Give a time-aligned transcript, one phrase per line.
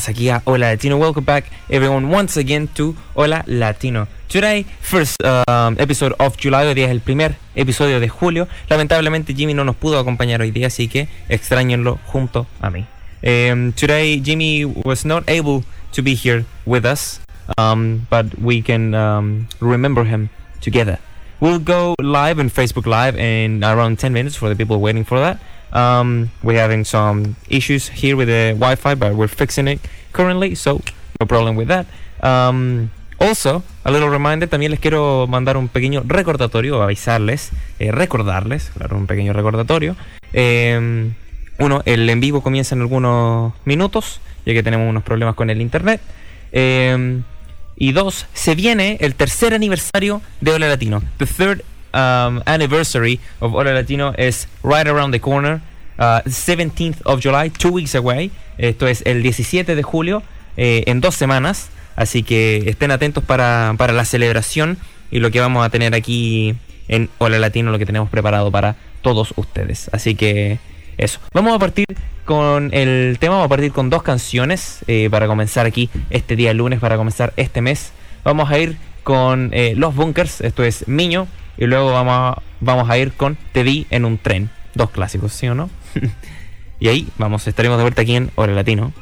[0.00, 0.96] Hola Latino.
[0.96, 4.08] Welcome back, everyone, once again to Hola Latino.
[4.28, 6.66] Today, first um, episode of July.
[6.66, 8.48] Hoy día es el primer episodio de julio.
[8.70, 12.86] Lamentablemente, Jimmy no nos pudo acompañar hoy día, así que extrañenlo junto a mí.
[13.22, 17.20] Um, today, Jimmy was not able to be here with us,
[17.58, 20.30] um, but we can um, remember him
[20.62, 20.98] together.
[21.40, 25.18] We'll go live on Facebook Live in around 10 minutes for the people waiting for
[25.20, 25.38] that.
[25.72, 29.80] Um, we're having some issues here with the Wi-Fi, but we're fixing it
[30.12, 30.80] currently, so
[31.20, 31.86] no problem with that.
[32.22, 38.70] Um, also, a little reminder, también les quiero mandar un pequeño recordatorio, avisarles, eh, recordarles,
[38.76, 39.96] claro, un pequeño recordatorio.
[40.32, 41.10] Eh,
[41.58, 45.60] uno, el en vivo comienza en algunos minutos, ya que tenemos unos problemas con el
[45.60, 46.00] internet.
[46.52, 47.20] Eh,
[47.76, 51.02] y dos, se viene el tercer aniversario de Hola Latino.
[51.16, 51.62] The third
[51.94, 55.62] um, anniversary of Hola Latino is right around the corner.
[56.00, 58.30] Uh, 17th of July, two weeks away.
[58.56, 60.22] Esto es el 17 de julio,
[60.56, 61.68] eh, en dos semanas.
[61.94, 64.78] Así que estén atentos para, para la celebración
[65.10, 66.54] y lo que vamos a tener aquí
[66.88, 69.90] en Hola Latino, lo que tenemos preparado para todos ustedes.
[69.92, 70.58] Así que
[70.96, 71.20] eso.
[71.34, 71.84] Vamos a partir
[72.24, 76.54] con el tema, vamos a partir con dos canciones eh, para comenzar aquí este día
[76.54, 77.92] lunes, para comenzar este mes.
[78.24, 81.26] Vamos a ir con eh, Los Bunkers, esto es Miño,
[81.58, 84.48] y luego vamos vamos a ir con Te vi en un tren.
[84.74, 85.68] Dos clásicos, ¿sí o no?
[86.80, 88.92] y ahí vamos, estaremos de vuelta aquí en Hora Latino.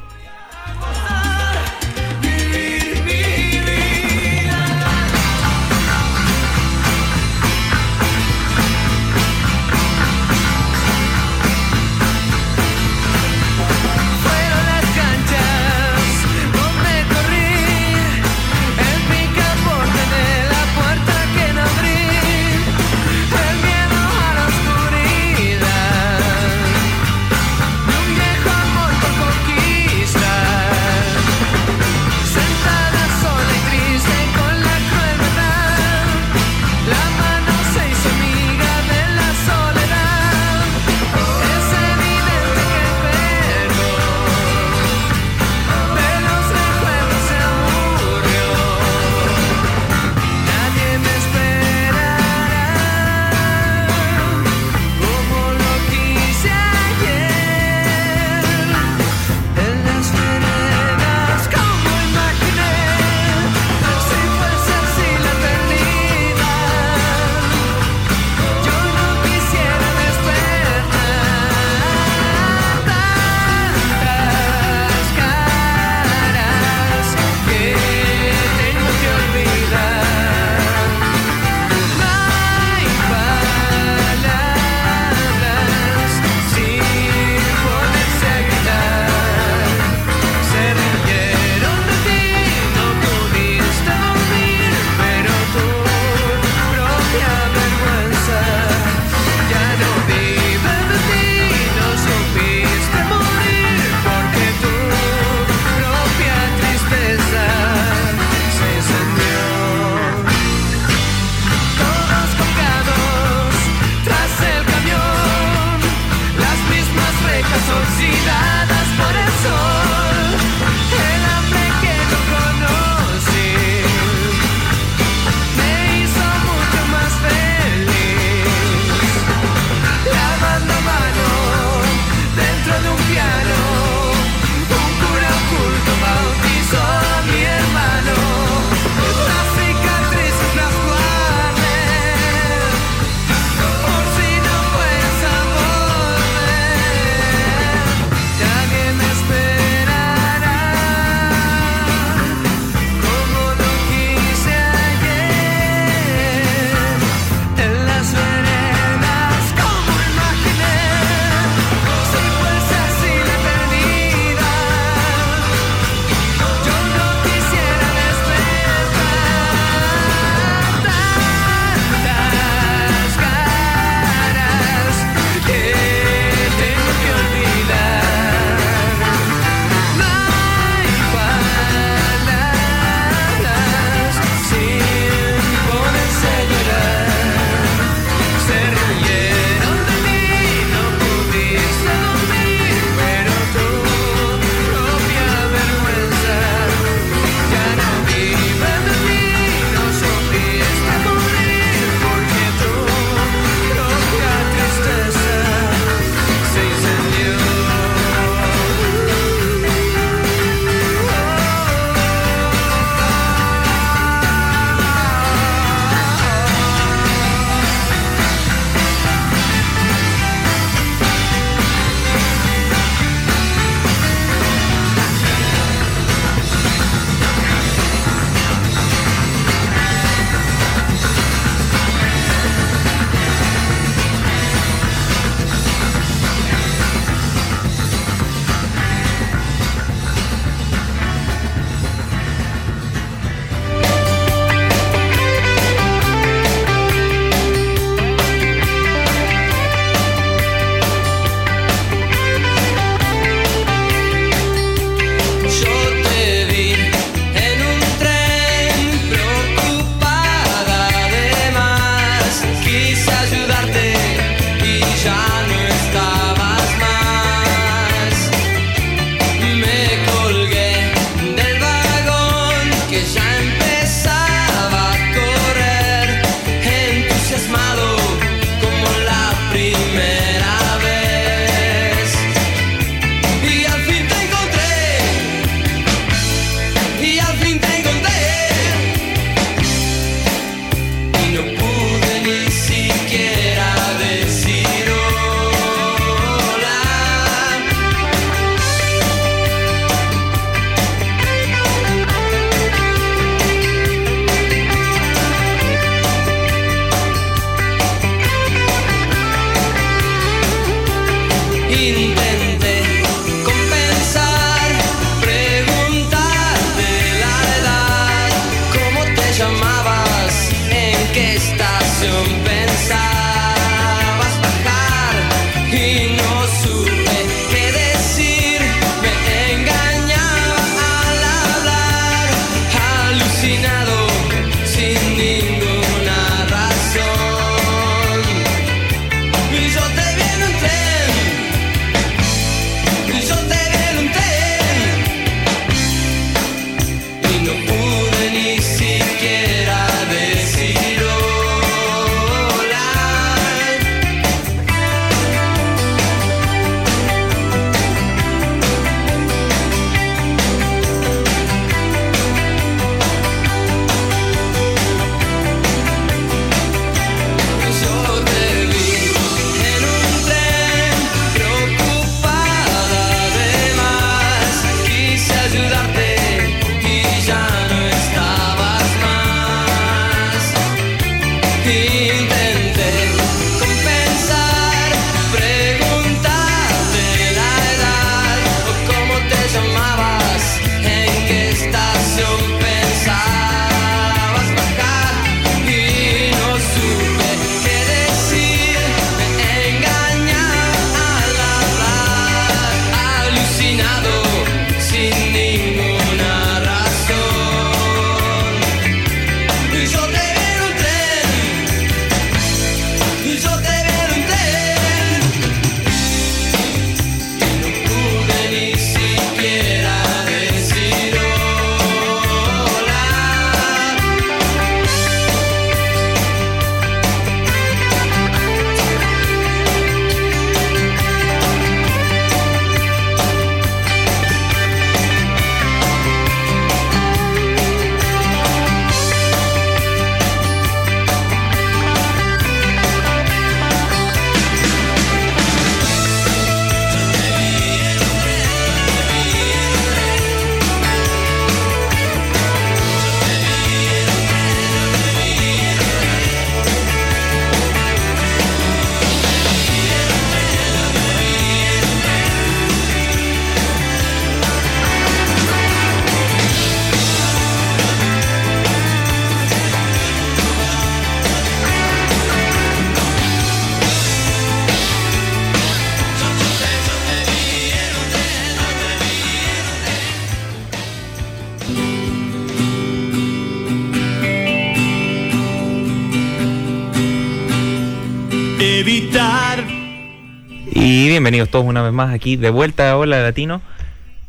[491.29, 493.61] Bienvenidos todos una vez más aquí de vuelta a Hola Latino.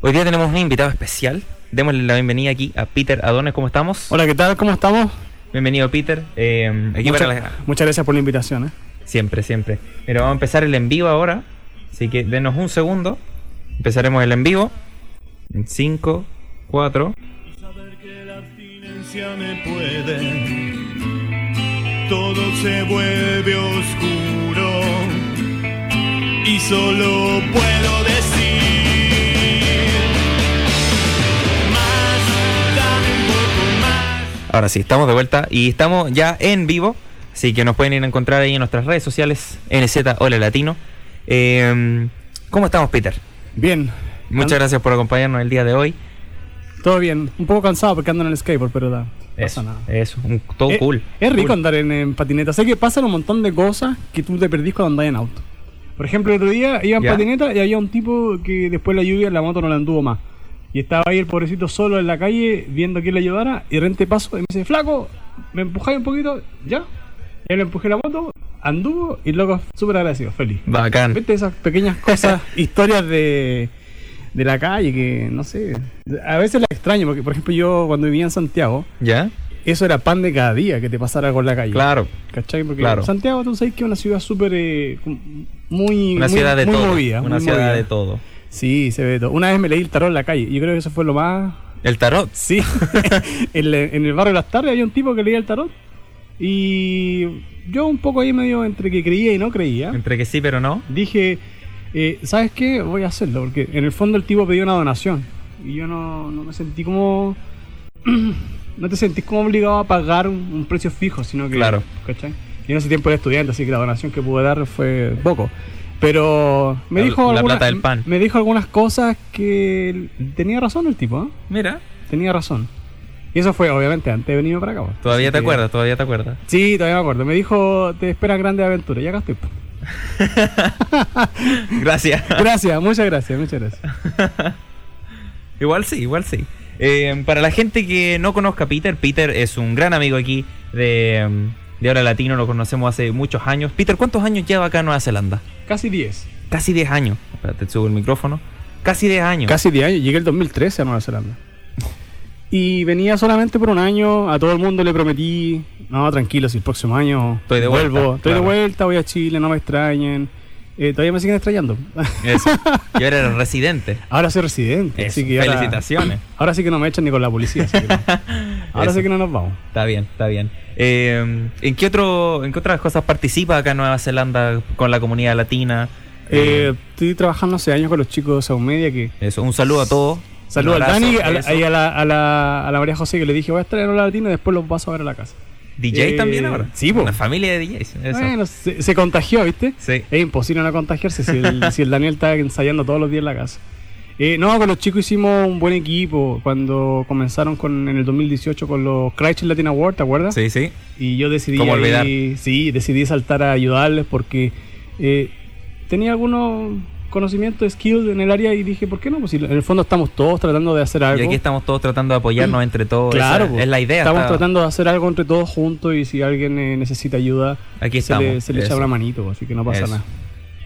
[0.03, 1.43] Hoy día tenemos un invitado especial.
[1.73, 3.55] Démosle la bienvenida aquí a Peter Adones.
[3.55, 4.13] ¿Cómo estamos?
[4.13, 4.55] Hola, ¿qué tal?
[4.59, 5.11] ¿Cómo estamos?
[5.51, 6.23] Bienvenido Peter.
[6.37, 8.67] Eh, aquí Mucha- para la- Muchas gracias por la invitación.
[8.67, 8.71] ¿eh?
[9.07, 9.79] Siempre, siempre.
[10.07, 11.43] Mira, vamos a empezar el en vivo ahora.
[11.91, 13.17] Así que denos un segundo.
[13.79, 14.71] Empezaremos el en vivo.
[15.55, 16.27] En 5,
[16.71, 17.15] 4.
[17.59, 20.75] Saber que la abstinencia me puede,
[22.11, 24.30] todo se vuelve oscuro
[26.53, 28.61] y solo puedo decir
[31.73, 34.25] más, dame un poco más.
[34.53, 36.97] Ahora sí, estamos de vuelta y estamos ya en vivo.
[37.33, 39.59] Así que nos pueden ir a encontrar ahí en nuestras redes sociales.
[39.71, 40.77] NZ Hola Latino.
[41.27, 42.09] Eh,
[42.51, 43.15] ¿Cómo estamos, Peter?
[43.55, 43.91] Bien.
[44.29, 45.95] Muchas gracias por acompañarnos el día de hoy.
[46.83, 47.31] Todo bien.
[47.39, 49.07] Un poco cansado porque ando en el skateboard, pero da.
[49.37, 49.79] Eso, pasa nada.
[49.89, 51.03] eso, un- todo Eh, cool.
[51.21, 51.53] Es rico Cool.
[51.59, 52.53] andar en, en patineta.
[52.53, 55.41] Sé que pasan un montón de cosas que tú te perdís cuando andas en auto.
[56.01, 59.03] Por ejemplo, el otro día iba en patineta y había un tipo que después de
[59.03, 60.19] la lluvia la moto no la anduvo más.
[60.73, 63.81] Y estaba ahí el pobrecito solo en la calle viendo quién le ayudara y de
[63.81, 65.11] repente paso y me dice, flaco,
[65.53, 66.41] ¿me empujáis un poquito?
[66.67, 66.85] ¿Ya?
[67.47, 70.61] Y le empujé la moto, anduvo y loco, súper agradecido, feliz.
[70.65, 71.13] Bacán.
[71.13, 73.69] ¿Viste esas pequeñas cosas, historias de,
[74.33, 75.75] de la calle que, no sé,
[76.27, 79.29] a veces las extraño, porque por ejemplo yo cuando vivía en Santiago, ¿Ya?
[79.67, 81.73] eso era pan de cada día que te pasara en la calle.
[81.73, 82.09] Claro.
[82.33, 82.65] ¿Cachai?
[82.65, 83.03] Porque Claro.
[83.03, 84.99] Santiago, tú sabes que es una ciudad súper, eh,
[85.71, 86.87] muy, Una muy- ciudad de muy todo.
[86.89, 87.21] movida.
[87.23, 87.73] Una muy ciudad movida.
[87.75, 88.21] de todo.
[88.51, 89.31] Sí, se ve todo.
[89.31, 91.15] Una vez me leí el tarot en la calle, yo creo que eso fue lo
[91.15, 91.55] más...
[91.83, 92.29] El tarot.
[92.33, 92.61] Sí,
[93.55, 95.71] en, en el barrio de las tardes había un tipo que leía el tarot
[96.39, 100.41] y yo un poco ahí medio entre que creía y no creía Entre que sí,
[100.41, 100.83] pero no.
[100.89, 101.39] dije,
[101.95, 102.83] eh, ¿sabes qué?
[102.83, 105.23] Voy a hacerlo, porque en el fondo el tipo pidió una donación
[105.65, 107.37] y yo no, no me sentí como...
[108.77, 111.57] no te sentís como obligado a pagar un, un precio fijo, sino que...
[111.57, 111.83] Claro.
[112.07, 112.33] ¿cachai?
[112.71, 115.51] Y en ese tiempo era estudiante, así que la donación que pude dar fue poco.
[115.99, 118.05] Pero me La- dijo, la alguna- plata del pan.
[118.07, 121.29] me dijo algunas cosas que tenía razón el tipo, ¿eh?
[121.49, 122.69] Mira, tenía razón.
[123.35, 124.85] Y eso fue obviamente antes de venirme para acá.
[124.85, 125.01] pues.
[125.01, 126.39] todavía Así te que- acuerdas, todavía te acuerdas.
[126.47, 127.25] Sí, todavía me acuerdo.
[127.25, 129.03] Me dijo, te esperan grandes aventuras.
[129.03, 129.35] Y acá estoy.
[131.81, 132.23] Gracias.
[132.29, 133.93] Gracias, muchas gracias, muchas gracias.
[135.61, 136.45] igual sí, igual sí.
[136.79, 140.45] Eh, para la gente que no conozca a Peter, Peter es un gran amigo aquí
[140.73, 141.51] de, um,
[141.81, 143.73] de Hora Latino, lo conocemos hace muchos años.
[143.75, 145.41] Peter, ¿cuántos años lleva acá en Nueva Zelanda?
[145.67, 146.27] Casi 10.
[146.51, 147.19] Casi 10 años.
[147.35, 148.41] Espérate, subo el micrófono.
[148.83, 149.49] Casi 10 años.
[149.49, 150.03] Casi 10 años.
[150.03, 151.37] Llegué el 2013 a Nueva Zelanda.
[152.53, 154.29] Y venía solamente por un año.
[154.29, 157.93] A todo el mundo le prometí, no, tranquilo, si el próximo año Estoy de vuelvo.
[157.93, 158.41] vuelta, Estoy claro.
[158.41, 160.29] de vuelta, voy a Chile, no me extrañen.
[160.83, 161.77] Eh, todavía me siguen extrañando.
[162.25, 162.49] Eso.
[162.99, 163.99] Yo era el residente.
[164.09, 165.03] ahora soy residente.
[165.03, 166.19] Eso, así que ahora- felicitaciones.
[166.39, 167.65] Ahora sí que no me echan ni con la policía.
[167.65, 168.01] así que no.
[168.73, 168.95] Ahora Eso.
[168.99, 169.53] sí que no nos vamos.
[169.69, 170.51] Está bien, está bien.
[170.77, 175.01] Eh, ¿en, qué otro, ¿En qué otras cosas participa acá en Nueva Zelanda con la
[175.01, 175.91] comunidad latina?
[176.31, 179.83] Eh, estoy trabajando hace años con los chicos de Sound Media que Eso, un saludo
[179.83, 180.19] a todos.
[180.49, 183.27] Saludos Un al Dani a y a la, a, la, a la María José que
[183.27, 185.05] le dije voy a estar en la latina y después los paso a ver a
[185.05, 185.35] la casa.
[185.81, 186.69] DJ Eh, también ahora.
[186.75, 187.03] sí, po.
[187.03, 187.97] Una familia de DJs.
[188.05, 188.19] Eso.
[188.21, 189.73] Bueno, se, se contagió, ¿viste?
[189.79, 190.03] Sí.
[190.11, 193.25] Es imposible no contagiarse si el, si el Daniel está ensayando todos los días en
[193.27, 193.59] la casa.
[194.23, 198.69] Eh, no, con los chicos hicimos un buen equipo cuando comenzaron con, en el 2018
[198.69, 200.35] con los Crychill Latin Award, ¿te acuerdas?
[200.35, 200.71] Sí, sí.
[200.99, 202.05] Y yo decidí, ¿Cómo ahí- olvidar?
[202.37, 204.53] sí, decidí saltar a ayudarles porque
[204.99, 205.31] eh,
[205.89, 206.73] tenía algunos
[207.11, 209.19] conocimientos, skills en el área y dije, ¿por qué no?
[209.19, 211.23] Pues si en el fondo estamos todos tratando de hacer algo.
[211.23, 213.15] Y aquí estamos todos tratando de apoyarnos entre todos.
[213.15, 213.63] Claro, Esa pues.
[213.65, 213.99] es la idea.
[213.99, 217.59] Estamos está- tratando de hacer algo entre todos juntos y si alguien eh, necesita ayuda,
[217.81, 218.23] Aquí se estamos.
[218.25, 219.89] le, se le echa una manito, así que no pasa Eso.
[219.93, 220.05] nada.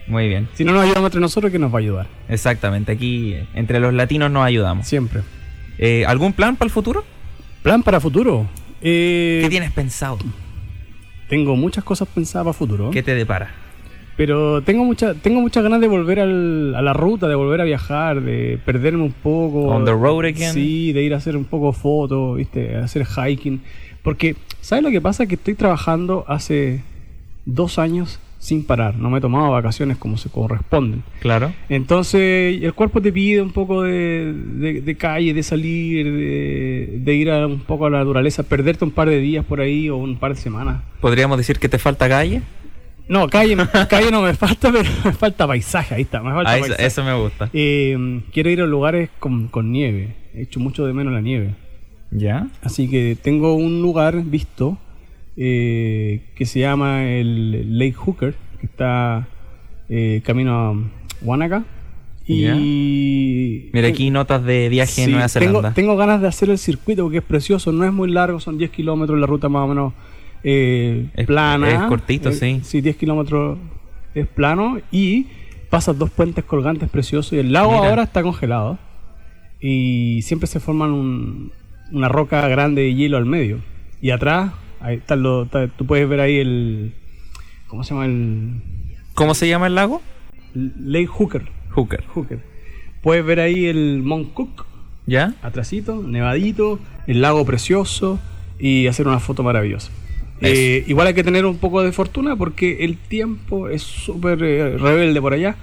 [0.07, 0.49] Muy bien.
[0.55, 2.07] Si no nos ayudamos entre nosotros, ¿quién nos va a ayudar?
[2.29, 2.93] Exactamente.
[2.93, 4.87] Aquí eh, entre los latinos nos ayudamos.
[4.87, 5.23] Siempre.
[5.79, 7.05] Eh, ¿Algún plan para el futuro?
[7.63, 8.47] Plan para futuro.
[8.83, 10.19] Eh, ¿Qué tienes pensado?
[11.29, 12.91] Tengo muchas cosas pensadas para futuro.
[12.91, 13.51] ¿Qué te depara?
[14.17, 17.65] Pero tengo mucha, tengo muchas ganas de volver al- a la ruta, de volver a
[17.65, 19.67] viajar, de perderme un poco.
[19.67, 20.53] On the road again.
[20.53, 22.77] Sí, de ir a hacer un poco fotos, ¿viste?
[22.77, 23.61] A hacer hiking.
[24.03, 25.27] Porque, ¿sabes lo que pasa?
[25.27, 26.83] Que estoy trabajando hace
[27.45, 28.97] dos años sin parar.
[28.99, 31.03] No me he tomado vacaciones como se corresponden.
[31.21, 31.53] Claro.
[31.71, 37.15] Entonces, el cuerpo te pide un poco de, de- de calle, de salir, de, de
[37.15, 39.97] ir a un poco a la naturaleza, perderte un par de días por ahí o
[39.97, 40.83] un par de semanas.
[41.01, 42.43] ¿Podríamos decir que te falta calle?
[43.09, 43.57] No, calle,
[43.89, 46.87] calle no me falta, pero me falta paisaje, ahí está, me falta Ah, eso, paisaje.
[46.87, 47.51] eso me gusta.
[47.53, 51.55] Eh, quiero ir a lugares con, con nieve, he hecho mucho de menos la nieve.
[52.11, 52.47] ¿Ya?
[52.63, 54.79] Así que tengo un lugar visto
[55.37, 59.27] eh, que se llama el Lake Hooker, que está
[59.89, 60.75] eh, camino a
[61.23, 61.65] Wanaka.
[62.27, 65.75] Y Mira aquí notas de viaje en Nueva tengo, Zelanda.
[65.75, 68.71] tengo ganas de hacer el circuito porque es precioso, no es muy largo, son 10
[68.71, 69.93] kilómetros, la ruta más o menos
[70.45, 71.71] eh, Es- plana.
[71.71, 72.61] es cortito, Eh, sí.
[72.63, 73.59] Sí, 10 kilómetros
[74.15, 75.27] es plano y
[75.71, 77.89] pasas dos puentes colgantes preciosos y el lago Mira.
[77.89, 78.79] ahora está congelado.
[79.61, 81.53] Y siempre se forman un-
[81.91, 83.59] una roca grande de hielo al medio.
[84.01, 85.17] Y atrás, ahí está-
[85.77, 86.93] tú puedes ver ahí el...
[87.69, 88.05] ¿Cómo se llama?
[88.07, 88.61] El
[89.15, 90.03] ¿Cómo se llama el lago?
[90.55, 91.49] Lake Hooker.
[91.71, 92.05] Hooker.
[92.15, 92.41] Hooker.
[93.03, 94.67] Puedes ver ahí el Mount Cook,
[95.07, 95.35] ¿Ya?
[95.43, 98.19] atrasito, nevadito, el lago precioso
[98.59, 99.91] y hacer una foto maravillosa.
[100.45, 104.77] Eh, igual hay que tener un poco de fortuna porque el tiempo es súper eh,
[104.79, 105.57] rebelde por allá.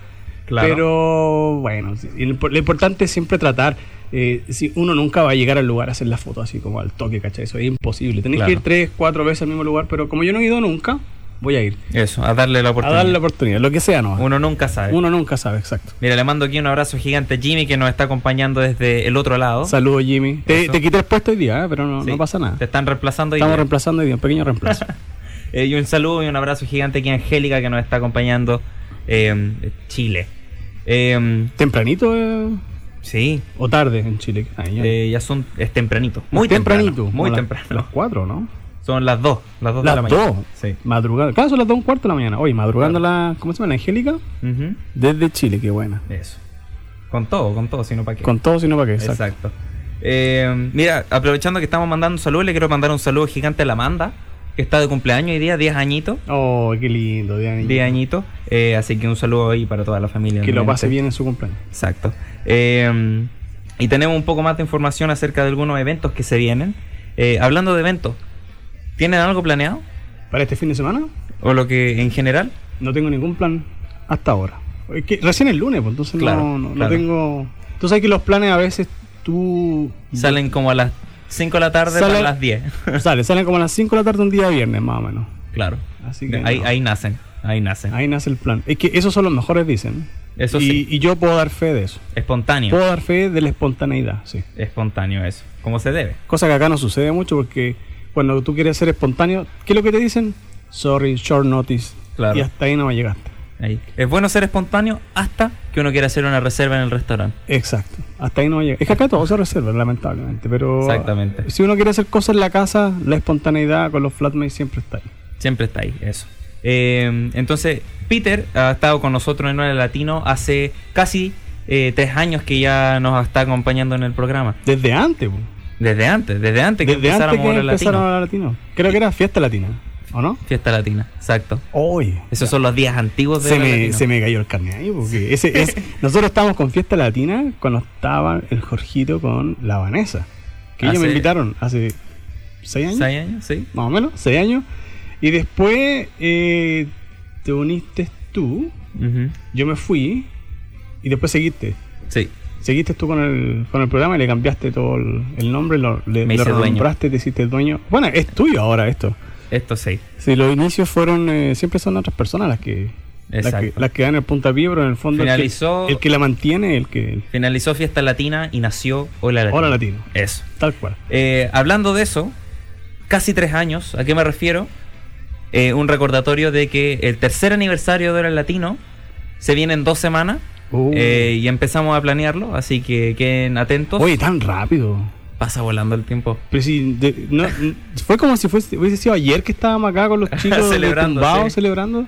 [0.46, 0.68] Claro.
[0.70, 3.78] Pero bueno, lo, importante es siempre tratar.
[4.12, 6.82] eh, si uno nunca va a llegar al lugar a hacer la foto así como
[6.82, 7.46] al toque, ¿cachai?
[7.46, 8.22] Eso es imposible.
[8.22, 8.48] Tenés Claro.
[8.48, 11.00] que ir tres, cuatro veces al mismo lugar, pero como yo no he ido nunca,
[11.42, 11.78] voy a ir.
[11.92, 12.98] Eso, a darle la A oportunidad.
[13.00, 14.14] darle la oportunidad, lo que sea, ¿no?
[14.16, 14.94] Uno nunca sabe.
[14.94, 15.92] Uno nunca sabe, exacto.
[16.00, 19.18] Mira, le mando aquí un abrazo gigante a Jimmy que nos está acompañando desde el
[19.18, 19.66] otro lado.
[19.66, 20.38] Saludos, Jimmy.
[20.46, 21.68] Te, te quité el puesto hoy día, ¿eh?
[21.70, 22.58] pero no, Sí, no pasa nada.
[22.58, 23.58] Te están reemplazando hoy Estamos día.
[23.58, 24.86] reemplazando hoy día, un pequeño reemplazo.
[25.54, 28.62] Eh, y un saludo y un abrazo gigante aquí a Angélica que nos está acompañando
[29.06, 30.28] eh, de Chile.
[30.86, 32.48] Eh, ¿Tempranito eh,
[33.02, 34.48] sí, o tarde en Chile?
[34.56, 34.82] Ah, ya.
[34.86, 36.24] eh, ya son, es tempranito.
[36.32, 36.86] Muy tempranito.
[37.04, 37.18] tempranito.
[37.18, 37.66] Muy temprano.
[37.70, 38.48] Las, las cuatro, ¿no?
[38.82, 40.26] Son las 2, las 2 de Las la mañana.
[40.28, 40.36] dos.
[40.56, 40.76] Sí.
[40.84, 41.34] Madrugada.
[41.34, 42.40] Claro, son las dos un cuarto de la mañana.
[42.40, 43.36] Oye, madrugando la.
[43.40, 43.68] ¿Cómo se llama?
[43.70, 44.16] La Angélica.
[44.96, 46.02] Desde Chile, qué buena.
[46.10, 46.38] Eso.
[47.10, 48.24] Con todo, con todo, si no para qué.
[48.24, 48.94] Con todo, sino para qué.
[48.94, 49.24] Exacto.
[49.24, 49.52] Exacto.
[50.02, 53.66] Eh, mira, aprovechando que estamos mandando un saludo, le quiero mandar un saludo gigante a
[53.66, 54.14] la Amanda,
[54.56, 56.18] que está de cumpleaños hoy día, 10 añitos.
[56.28, 57.38] Oh, qué lindo.
[57.38, 57.68] De año.
[57.68, 58.24] 10 añitos.
[58.50, 60.42] Eh, así que un saludo ahí para toda la familia.
[60.42, 61.60] Que lo pase bien en su cumpleaños.
[61.68, 62.14] Exacto.
[62.46, 63.28] Eh,
[63.78, 66.74] y tenemos un poco más de información acerca de algunos eventos que se vienen.
[67.40, 68.16] Hablando de eventos,
[69.02, 69.82] ¿tienen algo planeado?
[70.30, 71.02] ¿Para este fin de semana?
[71.42, 72.52] ¿O lo que en general?
[72.80, 73.64] No tengo ningún plan
[74.08, 74.60] hasta ahora.
[74.94, 77.48] Es que recién el lunes, pues entonces Claro, no, no, no tengo.
[77.80, 78.88] Tú sabes que los planes a veces
[79.24, 79.90] tú.
[80.14, 80.92] Salen como a las
[81.30, 82.62] 5 de la tarde Sale- para las 10.
[83.00, 85.26] Sale, salen como a las 5 de la tarde un día viernes, más o menos.
[85.52, 85.78] claro.
[86.08, 86.68] Así que ahí, no.
[86.68, 87.18] ahí nacen.
[87.42, 87.96] Ahí nacen.
[87.96, 88.62] Ahí nace el plan.
[88.68, 90.08] Es que esos son los mejores, dicen.
[90.38, 90.88] Eso y, sí.
[90.92, 92.00] y yo puedo dar fe de eso.
[92.14, 92.70] Espontáneo.
[92.70, 94.44] Puedo dar fe de la espontaneidad, sí.
[94.58, 95.44] Espontáneo eso.
[95.64, 96.16] Como se debe.
[96.28, 97.76] Cosa que acá no sucede mucho porque
[98.14, 100.34] cuando tú quieres ser espontáneo, ¿qué es lo que te dicen?
[100.70, 101.94] Sorry, short notice.
[102.16, 102.38] Claro.
[102.38, 103.32] Y hasta ahí no llegaste.
[103.60, 103.80] Ahí.
[103.96, 107.38] Es bueno ser espontáneo hasta que uno quiera hacer una reserva en el restaurante.
[107.48, 107.98] Exacto.
[108.18, 108.78] Hasta ahí no llega.
[108.80, 110.50] Es que acá todo se reserva, lamentablemente.
[110.50, 111.50] Pero Exactamente.
[111.50, 114.98] si uno quiere hacer cosas en la casa, la espontaneidad con los flatmates siempre está
[114.98, 115.04] ahí.
[115.38, 116.26] Siempre está ahí, eso.
[116.64, 121.34] Eh, entonces, Peter ha estado con nosotros en Hora Latino hace casi
[121.68, 124.56] eh, tres años que ya nos está acompañando en el programa.
[124.66, 125.30] Desde antes.
[125.82, 128.56] Desde antes, desde antes que desde antes empezáramos que Hora empezaron a hablar latino.
[128.76, 129.68] Creo que era fiesta latina,
[130.14, 130.36] ¿o no?
[130.48, 131.60] Fiesta Latina, exacto.
[131.72, 132.22] Oye.
[132.30, 135.34] Esos son los días antiguos de Se me, se me cayó el carne ahí, porque
[135.34, 140.28] ese es, nosotros estábamos con Fiesta Latina cuando estaba el Jorgito con la Vanessa.
[140.78, 141.92] Que ellos me Hace- invitaron hace
[142.62, 143.46] seis años, ¿Seis años?
[143.46, 143.66] Sí.
[143.74, 144.64] más o menos, seis años.
[145.20, 146.88] Y después eh,
[147.44, 148.70] te uniste tú,
[149.54, 150.26] yo me fui
[151.02, 151.74] y después seguiste.
[152.10, 152.30] Sí.
[152.62, 156.02] Seguiste tú con el, con el programa y le cambiaste todo el, el nombre, lo,
[156.06, 156.76] le, lo hice dueño.
[156.76, 157.82] nombraste, te hiciste dueño.
[157.90, 159.16] Bueno, es tuyo ahora esto.
[159.50, 160.00] Esto sí.
[160.18, 162.90] Si los inicios fueron, eh, siempre son otras personas las que,
[163.30, 163.80] las que, Exacto.
[163.82, 166.20] las que dan el puntapié, pero en el fondo el que- Finalizó- el que, la
[166.20, 167.20] mantiene, el que...
[167.32, 169.58] Finalizó Fiesta Latina y nació Hola Latino.
[169.58, 170.44] Hola Latino, Eso.
[170.60, 170.96] tal cual.
[171.10, 172.32] Eh, hablando de eso,
[173.08, 174.68] casi tres años, ¿a qué me refiero?
[175.52, 178.78] Eh, un recordatorio de que el tercer aniversario de Hora Latino
[179.40, 180.38] se viene en dos semanas
[180.72, 180.92] Uh.
[180.96, 184.02] eh, y empezamos a planearlo, así que queden atentos.
[184.02, 184.98] Oye, tan rápido.
[185.38, 186.38] Pasa volando el tiempo.
[186.52, 187.74] Pero si de- no, n-
[188.06, 191.50] fue como si fuese, hubiese sido ayer que estábamos acá con los chicos Celebrando, sí.
[191.50, 192.06] celebrando.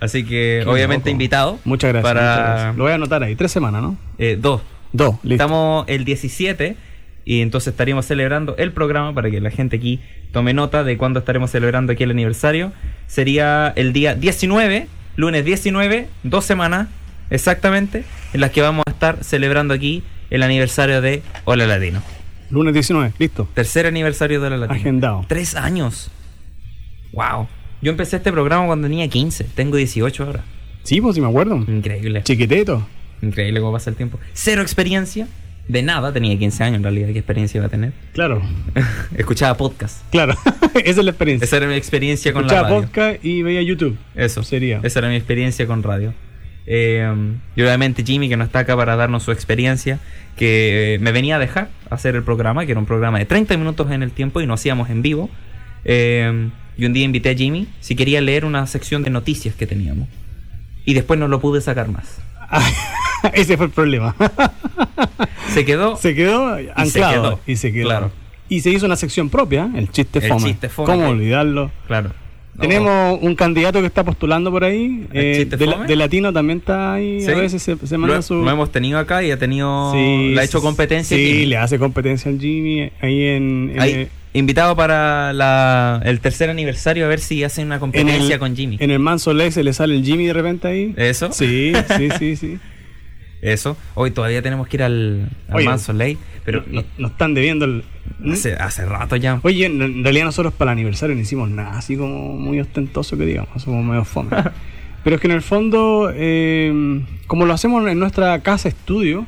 [0.00, 1.12] Así que Qué obviamente loco.
[1.12, 1.58] invitado.
[1.64, 2.76] Muchas gracias, Para muchas gracias.
[2.76, 3.34] Lo voy a anotar ahí.
[3.36, 3.96] Tres semanas, ¿no?
[4.18, 4.60] eh, dos.
[4.92, 5.34] Dos, listo.
[5.34, 6.76] Estamos el 17
[7.24, 9.98] y entonces estaríamos celebrando el programa para que la gente aquí
[10.30, 12.70] tome nota de cuándo estaremos celebrando aquí el aniversario.
[13.06, 16.88] Sería el día 19, lunes 19, dos semanas
[17.34, 22.02] exactamente, en las que vamos a estar celebrando aquí el aniversario de Hola Latino.
[22.50, 23.48] Lunes 19, listo.
[23.54, 24.80] Tercer aniversario de Hola Latino.
[24.80, 25.24] Agendado.
[25.28, 26.10] Tres años.
[27.12, 27.48] Wow.
[27.82, 30.44] Yo empecé este programa cuando tenía 15, tengo 18 ahora.
[30.82, 31.56] Sí, pues sí me acuerdo.
[31.68, 32.22] Increíble.
[32.22, 32.86] Chiquiteto.
[33.22, 34.18] Increíble cómo pasa el tiempo.
[34.32, 35.26] Cero experiencia.
[35.66, 37.08] De nada, tenía 15 años en realidad.
[37.08, 37.92] ¿Qué experiencia iba a tener?
[38.12, 38.42] Claro,
[39.16, 40.02] Escuchaba podcast.
[40.10, 40.34] claro.
[40.74, 41.44] Esa es la experiencia.
[41.46, 42.82] Esa era mi experiencia con la Escuchaba radio.
[42.86, 43.96] podcast y veía YouTube.
[44.14, 44.42] Eso.
[44.42, 44.80] Sería.
[44.82, 46.12] Esa era mi experiencia con radio.
[46.66, 47.06] Eh,
[47.56, 49.98] y obviamente Jimmy, que no está acá para darnos su experiencia,
[50.36, 53.56] que eh, me venía a dejar hacer el programa, que era un programa de 30
[53.56, 55.30] minutos en el tiempo y no hacíamos en vivo.
[55.84, 59.66] Eh, y un día invité a Jimmy si quería leer una sección de noticias que
[59.66, 60.08] teníamos.
[60.84, 62.20] Y después no lo pude sacar más.
[63.32, 64.14] Ese fue el problema.
[65.48, 65.96] Se quedó.
[65.96, 67.22] se quedó anclado.
[67.36, 67.84] quedó, Y se quedó.
[67.86, 68.10] claro.
[68.48, 70.44] Y se hizo una sección propia, el chiste El fome.
[70.48, 71.70] chiste fome ¿Cómo que- olvidarlo?
[71.86, 72.10] Claro.
[72.60, 75.06] Tenemos un candidato que está postulando por ahí.
[75.12, 77.20] ¿El eh, de, la- de latino también está ahí.
[77.20, 77.30] Sí.
[77.30, 78.34] A veces se, se manda Lo, su.
[78.34, 79.92] lo hemos tenido acá y ha tenido.
[79.92, 81.16] Sí, le ha hecho competencia.
[81.16, 81.46] Sí, Jimmy.
[81.46, 83.70] le hace competencia al Jimmy ahí en.
[83.74, 87.80] en Ahí, el- invitado para la- el tercer aniversario a ver si hacen una en
[87.80, 88.76] competencia el- con Jimmy.
[88.80, 90.92] En el Manso Lake se le sale el Jimmy de repente ahí.
[90.96, 91.30] ¿Eso?
[91.32, 92.58] Sí, sí, sí, sí.
[93.44, 93.76] Eso.
[93.94, 97.66] Hoy todavía tenemos que ir al, al Oye, Manso Lake, pero No- nos están debiendo
[97.66, 97.84] el.
[98.32, 99.38] hace, hace rato ya.
[99.42, 103.16] Oye, en, en realidad nosotros para el aniversario no hicimos nada así como muy ostentoso
[103.18, 104.30] que digamos, somos medio fome.
[105.04, 109.26] Pero es que en el fondo, eh, como lo hacemos en nuestra casa estudio,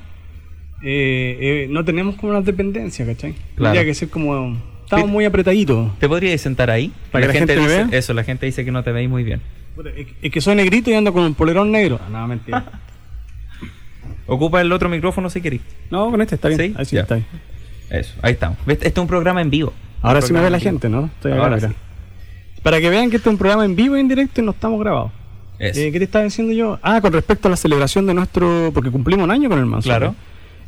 [0.82, 3.32] eh, eh, no tenemos como las dependencias, ¿cachai?
[3.56, 3.74] Claro.
[3.74, 4.56] Tendría que ser como...
[4.84, 5.98] Estamos muy apretaditos.
[5.98, 6.92] ¿Te podrías sentar ahí?
[7.10, 7.88] ¿Para que la gente dice, vea?
[7.98, 9.40] Eso, la gente dice que no te veis muy bien.
[10.22, 12.00] Es que soy negrito y ando con un polerón negro.
[12.02, 12.64] Ah, No, mentira.
[14.26, 15.60] Ocupa el otro micrófono si querés.
[15.90, 16.60] No, con este está bien.
[16.60, 16.74] ¿Sí?
[16.76, 17.26] Ahí sí está bien.
[17.90, 18.58] Eso, ahí estamos.
[18.66, 18.76] ¿Ves?
[18.78, 19.72] Este es un programa en vivo.
[20.02, 21.06] Ahora sí me ve la gente, ¿no?
[21.06, 21.68] Estoy Ahora acá.
[21.68, 21.74] sí.
[22.62, 24.50] Para que vean que este es un programa en vivo y en directo y no
[24.50, 25.12] estamos grabados.
[25.58, 26.78] Eh, ¿Qué te estaba diciendo yo?
[26.82, 28.70] Ah, con respecto a la celebración de nuestro...
[28.74, 29.88] Porque cumplimos un año con el Manso.
[29.88, 30.14] Claro.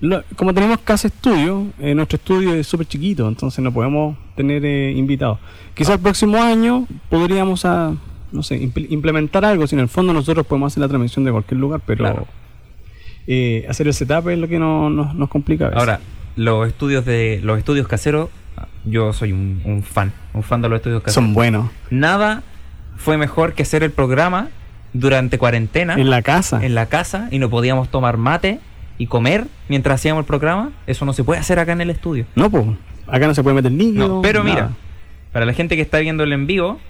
[0.01, 4.65] Lo- como tenemos casa estudio, eh, nuestro estudio es súper chiquito, entonces no podemos tener
[4.65, 5.39] eh, invitados.
[5.75, 7.95] Quizás el próximo año podríamos, a,
[8.31, 11.33] no sé, impl- implementar algo, si en el fondo nosotros podemos hacer la transmisión de
[11.33, 12.27] cualquier lugar, pero Claro.
[13.31, 15.81] Eh, hacer el setup es lo que no- nos- nos complica a veces.
[15.81, 16.01] Ahora,
[16.37, 18.31] los estudios de los estudios caseros,
[18.85, 21.25] yo soy un, un fan, un fan de los estudios caseros.
[21.27, 21.71] son buenos.
[21.91, 22.43] Nada
[22.97, 24.49] fue mejor que hacer el programa
[24.95, 26.65] durante cuarentena En la casa.
[26.65, 28.61] en la casa y no podíamos tomar mate
[28.97, 30.71] y comer mientras hacíamos el programa.
[30.87, 32.25] Eso no se puede hacer acá en el estudio.
[32.35, 32.65] No, pues,
[33.07, 33.71] acá no se puede meter.
[33.73, 34.55] No, pero nada.
[34.55, 34.71] mira,
[35.33, 36.81] para la gente que está viendo el en vivo,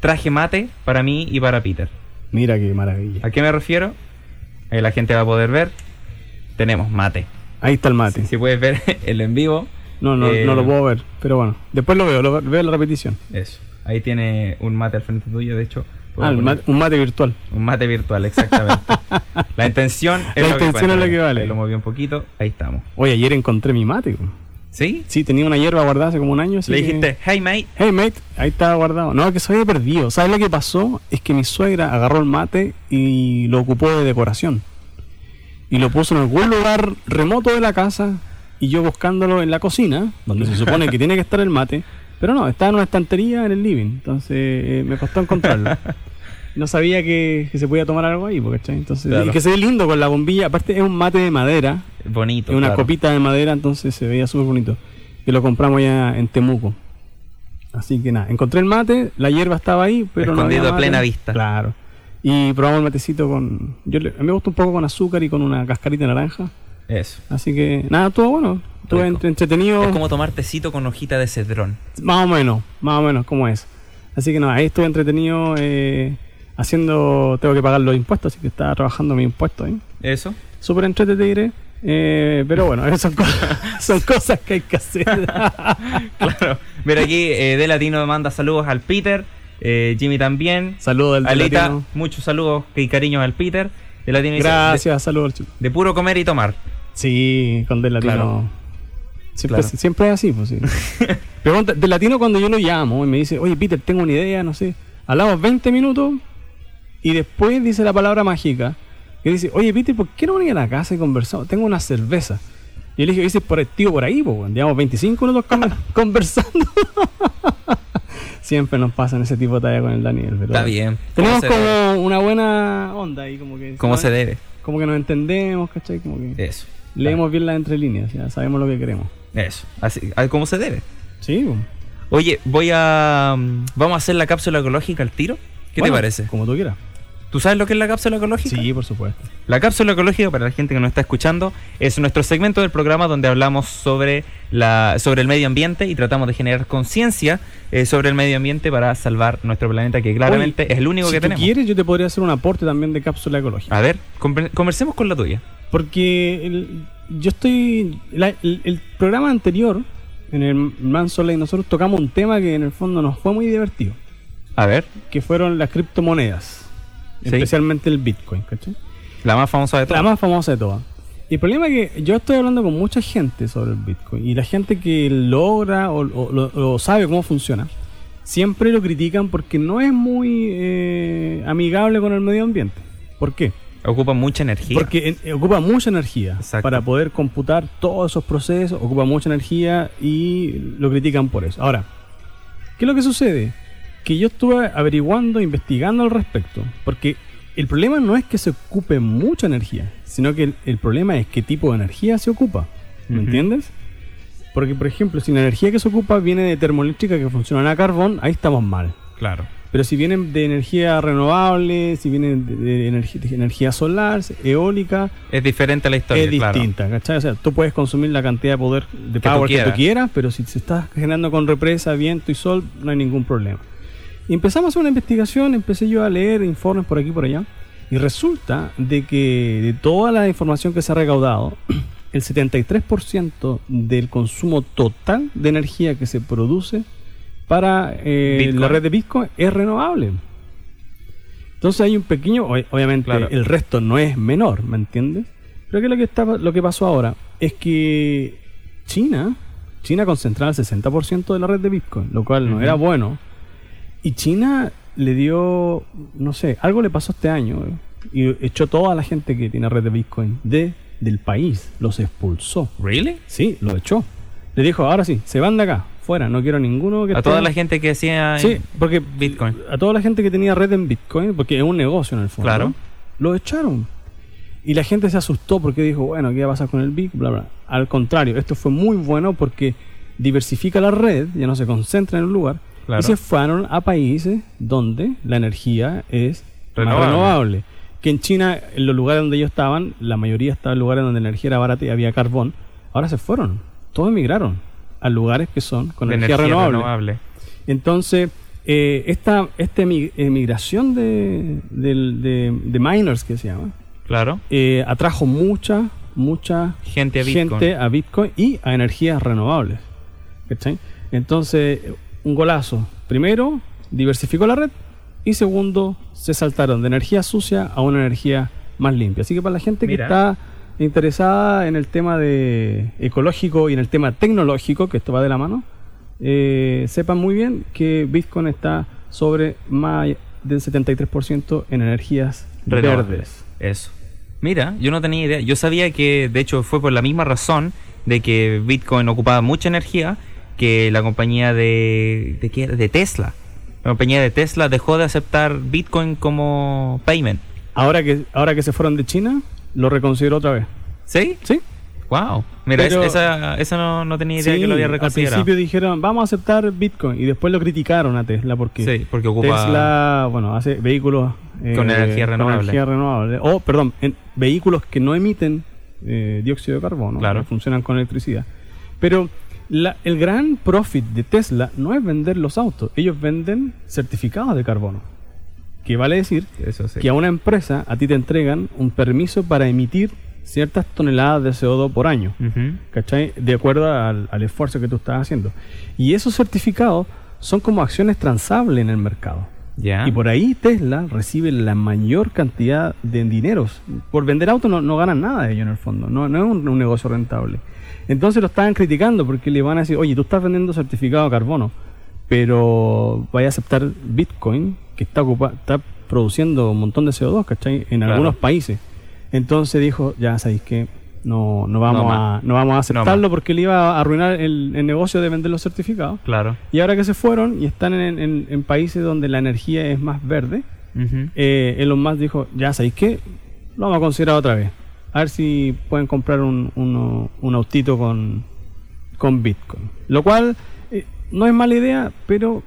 [0.00, 1.88] traje mate para mí y para Peter.
[2.32, 3.26] Mira qué maravilla.
[3.26, 3.92] ¿A qué me refiero?
[4.70, 5.70] Ahí la gente va a poder ver.
[6.56, 7.26] Tenemos mate.
[7.60, 8.24] Ahí está el mate.
[8.26, 9.66] Si puedes ver el en vivo.
[10.00, 12.70] No, no, eh, no lo puedo ver, pero bueno, después lo veo, lo veo la
[12.70, 13.18] repetición.
[13.34, 13.60] Eso.
[13.84, 15.84] Ahí tiene un mate al frente tuyo, de hecho.
[16.18, 17.34] Ah, mate- un mate virtual.
[17.52, 18.82] Un mate virtual, exactamente.
[19.56, 20.94] la intención es La lo que intención cuenta.
[20.94, 21.40] es lo que vale.
[21.42, 22.82] Ahí lo moví un poquito, ahí estamos.
[22.96, 24.12] Oye, ayer encontré mi mate.
[24.12, 24.30] güey.
[24.70, 25.02] ¿Sí?
[25.08, 26.60] Sí, tenía una hierba guardada hace como un año.
[26.66, 29.12] Le que- dijiste, hey mate, Hey mate, ahí estaba guardado.
[29.14, 30.10] No, que se había perdido.
[30.10, 31.00] ¿Sabes lo que pasó?
[31.10, 34.62] Es que mi suegra agarró el mate y lo ocupó de decoración.
[35.70, 38.18] Y lo puso en algún lugar remoto de la casa.
[38.60, 41.82] Y yo buscándolo en la cocina, donde se supone que tiene que estar el mate.
[42.20, 43.86] Pero no, estaba en una estantería en el living.
[43.86, 45.70] Entonces eh, me costó encontrarlo.
[46.56, 49.26] No sabía que, que se podía tomar algo ahí, porque Entonces, Claro.
[49.26, 50.46] y que se ve lindo con la bombilla.
[50.46, 51.82] Aparte, es un mate de madera.
[52.04, 52.52] bonito.
[52.52, 52.82] Es una claro.
[52.82, 54.76] copita de madera, entonces se veía súper bonito.
[55.24, 56.74] Que lo compramos ya en Temuco.
[57.72, 60.76] Así que nada, encontré el mate, la hierba estaba ahí, pero no Escondido había a
[60.76, 61.32] plena vista.
[61.32, 61.72] Claro.
[62.22, 63.76] Y probamos el matecito con...
[63.84, 66.08] Yo le- a mí me gusta un poco con azúcar y con una cascarita de
[66.14, 66.50] naranja.
[66.88, 67.22] Eso.
[67.30, 68.60] Así que nada, estuvo bueno.
[68.90, 69.84] Entre- entretenido.
[69.84, 71.76] Es como tomar tecito con hojita de cedrón.
[72.02, 73.66] Más o menos, más o menos como es.
[74.16, 76.16] Así que nada, ahí estuve entretenido eh,
[76.60, 77.38] haciendo...
[77.40, 79.78] Tengo que pagar los impuestos, así que estaba trabajando mis impuestos ahí.
[80.02, 80.34] Eso.
[80.60, 81.52] Súper entretenido, te diré.
[81.82, 85.06] Eh, pero bueno, son, cosas, son cosas que hay que hacer.
[86.18, 86.58] Claro.
[86.84, 89.24] Mira aquí, eh, De Latino manda saludos al Peter.
[89.60, 90.76] eh, Jimmy también.
[90.78, 91.84] Saludos del Alita, Latino.
[91.94, 93.70] muchos saludos y cariños al Peter.
[94.06, 95.50] De Latino dice, Gracias, saludos chico.
[95.58, 96.54] De, de puro comer y tomar.
[96.94, 98.12] Sí, con Del Latino.
[98.12, 98.50] Claro.
[99.34, 99.76] Siempre, Claro.
[99.78, 100.58] siempre es así, pues sí.
[101.42, 104.42] Pregunta, Del Latino cuando yo lo llamo y me dice, oye Peter, tengo una idea,
[104.42, 104.74] no sé.
[105.06, 106.12] Hablamos 20 minutos
[107.02, 108.76] y después dice la palabra mágica.
[109.22, 111.46] Que dice, oye Peter, ¿por qué no venir a la casa y conversamos?
[111.46, 112.40] Tengo una cerveza.
[112.96, 115.70] Y yo le dije, dice, por el tío por ahí, pues, llevamos 25 minutos con-
[115.92, 116.50] conversando.
[118.40, 120.30] Siempre nos pasan ese tipo de talla con el Daniel.
[120.38, 120.98] pero- Está bien.
[121.14, 121.98] Tenemos como debe?
[121.98, 123.76] una buena onda ahí, como que...
[123.76, 124.38] ¿Cómo se debe?
[124.62, 126.00] Como que nos entendemos, ¿cachai?
[126.00, 126.66] Como que Eso.
[126.94, 129.06] leemos bien las entre líneas, ya sabemos lo que queremos.
[129.34, 129.66] Eso.
[129.80, 130.82] Así, ¿Cómo se debe?
[131.20, 131.58] Sí, pues.
[132.10, 133.36] Oye, voy a.
[133.38, 135.38] mm, Vamos a hacer la cápsula ecológica al tiro.
[135.74, 136.26] ¿Qué Bueno, te parece?
[136.26, 136.74] Como tú quieras.
[137.30, 138.56] ¿Tú sabes lo que es la cápsula ecológica?
[138.60, 139.22] Sí, por supuesto.
[139.46, 143.06] La cápsula ecológica, para la gente que nos está escuchando, es nuestro segmento del programa
[143.06, 147.38] donde hablamos sobre, la, sobre el medio ambiente y tratamos de generar conciencia
[147.70, 151.06] eh, sobre el medio ambiente para salvar nuestro planeta, que claramente Oye, es el único
[151.06, 151.44] si que tú tenemos.
[151.44, 153.76] quieres, yo te podría hacer un aporte también de cápsula ecológica.
[153.76, 155.40] A ver, conver- conversemos con la tuya.
[155.70, 158.00] Porque el- yo estoy.
[158.10, 159.82] la- el, el programa anterior,
[160.32, 163.46] en el Manso Ley, nosotros tocamos un tema que en el fondo nos fue muy
[163.46, 163.92] divertido.
[164.56, 166.66] A ver, Que fueron las criptomonedas.
[167.22, 167.28] Sí.
[167.28, 168.74] Especialmente el Bitcoin, ¿cachai?
[169.24, 170.04] la más famosa de La todas.
[170.04, 170.80] más famosa de todas.
[171.28, 174.34] Y el problema es que yo estoy hablando con mucha gente sobre el Bitcoin y
[174.34, 176.00] la gente que logra o,
[176.54, 177.68] o- sabe cómo funciona,
[178.24, 182.80] siempre lo critican porque no es muy eh, amigable con el medio ambiente.
[183.18, 183.52] ¿Por qué?
[183.84, 184.74] Ocupa mucha energía.
[184.76, 186.62] Porque eh, ocupa mucha energía Exacto.
[186.62, 191.62] para poder computar todos esos procesos, ocupa mucha energía y lo critican por eso.
[191.62, 191.84] Ahora,
[192.78, 193.52] ¿qué es lo que sucede?
[194.10, 196.64] Que yo estuve averiguando, investigando al respecto.
[196.84, 197.14] Porque
[197.54, 201.28] el problema no es que se ocupe mucha energía, sino que el, el problema es
[201.28, 202.66] qué tipo de energía se ocupa.
[203.08, 203.70] ¿Me entiendes?
[204.52, 207.76] Porque, por ejemplo, si la energía que se ocupa viene de termoeléctrica que funcionan a
[207.76, 208.92] carbón, ahí estamos mal.
[209.16, 209.46] Claro.
[209.70, 215.08] Pero si vienen de energía renovable, si vienen de, de energía, de energía solar, eólica,
[215.30, 216.54] Es diferente la historia, es claro.
[216.54, 217.18] distinta, ¿cachai?
[217.18, 219.62] O sea, tú puedes consumir la cantidad de poder de Que tú power que tú
[219.62, 219.76] quieras.
[219.76, 223.60] quieras, pero si se está generando con represa, viento y sol, no hay ningún problema.
[224.30, 227.24] Y empezamos a hacer una investigación, empecé yo a leer informes por aquí y por
[227.24, 227.42] allá,
[227.90, 231.56] y resulta de que de toda la información que se ha recaudado,
[232.12, 236.84] el 73% del consumo total de energía que se produce
[237.48, 240.12] para eh, la red de Bitcoin es renovable.
[241.54, 243.28] Entonces hay un pequeño, ob- obviamente Claro.
[243.30, 245.26] el resto no es menor, ¿me entiendes?
[245.70, 248.38] Pero que lo que está, lo que pasó ahora es que
[248.86, 249.34] China,
[249.82, 253.18] China concentraba el 60% de la red de Bitcoin, lo cual no era bueno.
[254.02, 255.82] Y China le dio,
[256.14, 257.58] no sé, algo le pasó este año
[258.12, 262.00] eh, y echó toda la gente que tiene red de Bitcoin de, del país, los
[262.00, 262.68] expulsó.
[262.82, 263.18] ¿Really?
[263.26, 264.04] Sí, lo echó.
[264.56, 267.22] Le dijo, ahora sí, se van de acá, fuera, no quiero ninguno que A esté-
[267.30, 269.56] toda la gente que hacía Sí, porque Bitcoin.
[269.70, 272.28] a toda la gente que tenía red en Bitcoin, porque es un negocio en el
[272.30, 272.72] fondo, Claro.
[273.18, 273.86] lo echaron.
[274.64, 277.12] Y la gente se asustó porque dijo, bueno, ¿qué va a pasar con el Bit?
[277.14, 277.46] Bla, bla.
[277.66, 279.74] Al contrario, esto fue muy bueno porque
[280.18, 283.00] diversifica la red, ya no se concentra en un lugar, Claro.
[283.00, 286.44] y se fueron a países donde la energía es
[286.76, 287.62] más Renovable.
[288.00, 291.20] Que en China, en los lugares donde ellos estaban, la mayoría estaba en lugares donde
[291.20, 292.54] la energía era barata y había carbón.
[292.92, 293.60] Ahora se fueron,
[293.92, 294.56] todos emigraron
[295.00, 296.78] a lugares que son con de energía, energía renovable.
[296.78, 297.18] renovable.
[297.66, 298.30] Entonces,
[298.64, 303.70] eh, esta, esta emi- emigración de, de, de miners, que se llama,
[304.06, 304.40] Claro.
[304.50, 307.48] eh, atrajo mucha, mucha Gente a Bitcoin.
[307.50, 309.78] gente a Bitcoin y a energías renovables.
[310.48, 310.78] ¿Cachai?
[311.12, 311.80] Entonces,
[312.24, 312.86] un golazo.
[313.08, 314.70] Primero, diversificó la red
[315.24, 319.22] y segundo, se saltaron de energía sucia a una energía más limpia.
[319.22, 319.96] Así que para la gente Mira.
[319.96, 320.38] que está
[320.78, 325.28] interesada en el tema de ecológico y en el tema tecnológico, que esto va de
[325.28, 325.62] la mano,
[326.20, 330.08] eh, sepan muy bien que Bitcoin está sobre más
[330.42, 333.08] del 73% en energías Renovables.
[333.08, 333.44] verdes.
[333.58, 333.90] Eso.
[334.40, 335.40] Mira, yo no tenía idea.
[335.40, 337.74] Yo sabía que, de hecho, fue por la misma razón
[338.06, 340.16] de que Bitcoin ocupaba mucha energía
[340.60, 342.76] que la compañía de, de, qué era?
[342.76, 343.32] de Tesla.
[343.82, 347.40] La compañía de Tesla dejó de aceptar Bitcoin como payment.
[347.72, 349.40] Ahora que, ahora que se fueron de China,
[349.74, 350.66] lo reconsideró otra vez.
[351.06, 351.36] ¿Sí?
[351.44, 351.60] ¿Sí?
[352.10, 352.44] Wow.
[352.66, 355.36] Mira, Pero- es- esa, esa no, no tenía idea Sí, que lo había al reconsiderado.
[355.36, 357.18] principio dijeron, vamos a aceptar Bitcoin.
[357.18, 359.48] Y después lo criticaron a Tesla porque Sí, porque ocupa...
[359.64, 361.32] Tesla, bueno, hace vehículos
[361.64, 362.60] eh, Con energía renovable.
[362.62, 363.38] energía renovable.
[363.40, 365.64] O, perdón, en vehículos que no emiten
[366.04, 367.40] eh, dióxido de carbono, Claro.
[367.40, 368.44] que funcionan con electricidad.
[368.98, 369.28] Pero
[369.70, 374.64] la- el gran profit de Tesla no es vender los autos, ellos venden certificados de
[374.64, 375.00] carbono.
[375.84, 377.00] Que vale decir Eso sí.
[377.00, 380.10] que a una empresa a ti te entregan un permiso para emitir
[380.44, 382.34] ciertas toneladas de CO2 por año.
[382.90, 383.32] ¿cachai?
[383.36, 385.52] De acuerdo al, al esfuerzo que tú estás haciendo.
[385.96, 387.06] Y esos certificados
[387.38, 389.48] son como acciones transables en el mercado.
[390.06, 393.80] Y por ahí Tesla recibe la mayor cantidad de dineros.
[394.10, 396.10] Por vender autos no, no ganan nada de ellos en el fondo.
[396.10, 397.60] No, no es un, un negocio rentable.
[398.10, 401.30] Entonces lo estaban criticando porque le van a decir, oye, tú estás vendiendo certificado de
[401.30, 401.70] carbono,
[402.28, 407.86] pero vaya a aceptar Bitcoin que está, ocupa- está produciendo un montón de CO2, ¿cachai?
[407.90, 408.12] En Claro.
[408.14, 408.78] algunos países.
[409.32, 410.88] Entonces dijo, ya sabéis que
[411.22, 414.72] no, no, vamos No a, no vamos a aceptarlo porque le iba a arruinar el,
[414.74, 416.18] el negocio de vender los certificados.
[416.24, 416.56] Claro.
[416.72, 420.00] Y ahora que se fueron y están en, en- en países donde la energía es
[420.00, 420.62] más verde,
[421.36, 423.20] eh, Elon Musk dijo, ya sabéis qué,
[423.76, 424.70] lo vamos a considerar otra vez.
[425.12, 428.44] A ver si pueden comprar un, uno- un autito con,
[429.18, 429.90] con Bitcoin.
[430.08, 430.56] Lo cual
[430.90, 432.62] eh, no es mala idea, pero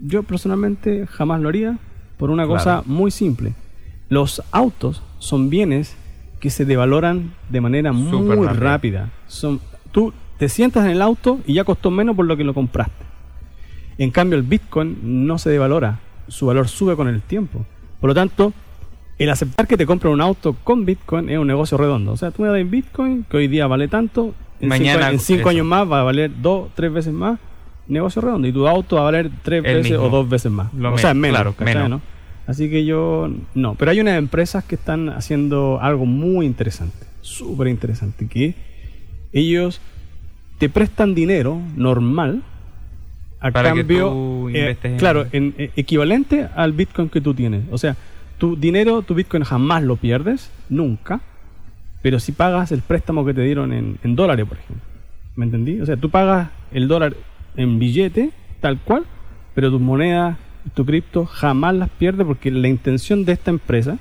[0.00, 1.78] yo personalmente jamás lo haría
[2.16, 2.58] por una Claro.
[2.58, 3.52] cosa muy simple.
[4.08, 5.96] Los autos son bienes
[6.40, 8.52] que se devaloran de manera muy rápida.
[8.52, 9.10] rápida.
[9.26, 9.60] Son,
[9.92, 13.04] tú te sientas en el auto y ya costó menos por lo que lo compraste.
[13.98, 17.64] En cambio, el Bitcoin no se devalora, su valor sube con el tiempo.
[18.00, 18.52] Por lo tanto,
[19.24, 22.12] el aceptar que te compren un auto con Bitcoin es un negocio redondo.
[22.12, 25.18] O sea, tú me das Bitcoin, que hoy día vale tanto, en Mañana cinco, en
[25.20, 27.38] cinco años más va a valer dos, tres veces más,
[27.88, 28.46] negocio redondo.
[28.48, 30.06] Y tu auto va a valer tres El veces mismo.
[30.06, 30.72] o dos veces más.
[30.74, 31.36] Lo o sea, menos.
[31.36, 31.90] claro, ¿cachai, menos.
[31.90, 32.00] no?
[32.46, 33.74] Así que yo, no.
[33.76, 38.54] Pero hay unas empresas que están haciendo algo muy interesante, súper interesante, que
[39.32, 39.80] ellos
[40.58, 42.42] te prestan dinero normal
[43.40, 47.34] a Para que cambio, tú eh, en- claro, en, eh, equivalente al Bitcoin que tú
[47.34, 47.62] tienes.
[47.72, 47.96] O sea,
[48.42, 51.20] tu dinero, tu Bitcoin jamás lo pierdes, nunca,
[52.02, 54.84] pero si pagas el préstamo que te dieron en, en dólares, por ejemplo.
[55.36, 55.80] ¿Me entendí?
[55.80, 57.14] O sea, tú pagas el dólar
[57.56, 59.04] en billete, tal cual,
[59.54, 60.36] pero tus monedas
[60.74, 63.98] tu cripto, jamás las pierdes porque la intención de esta empresa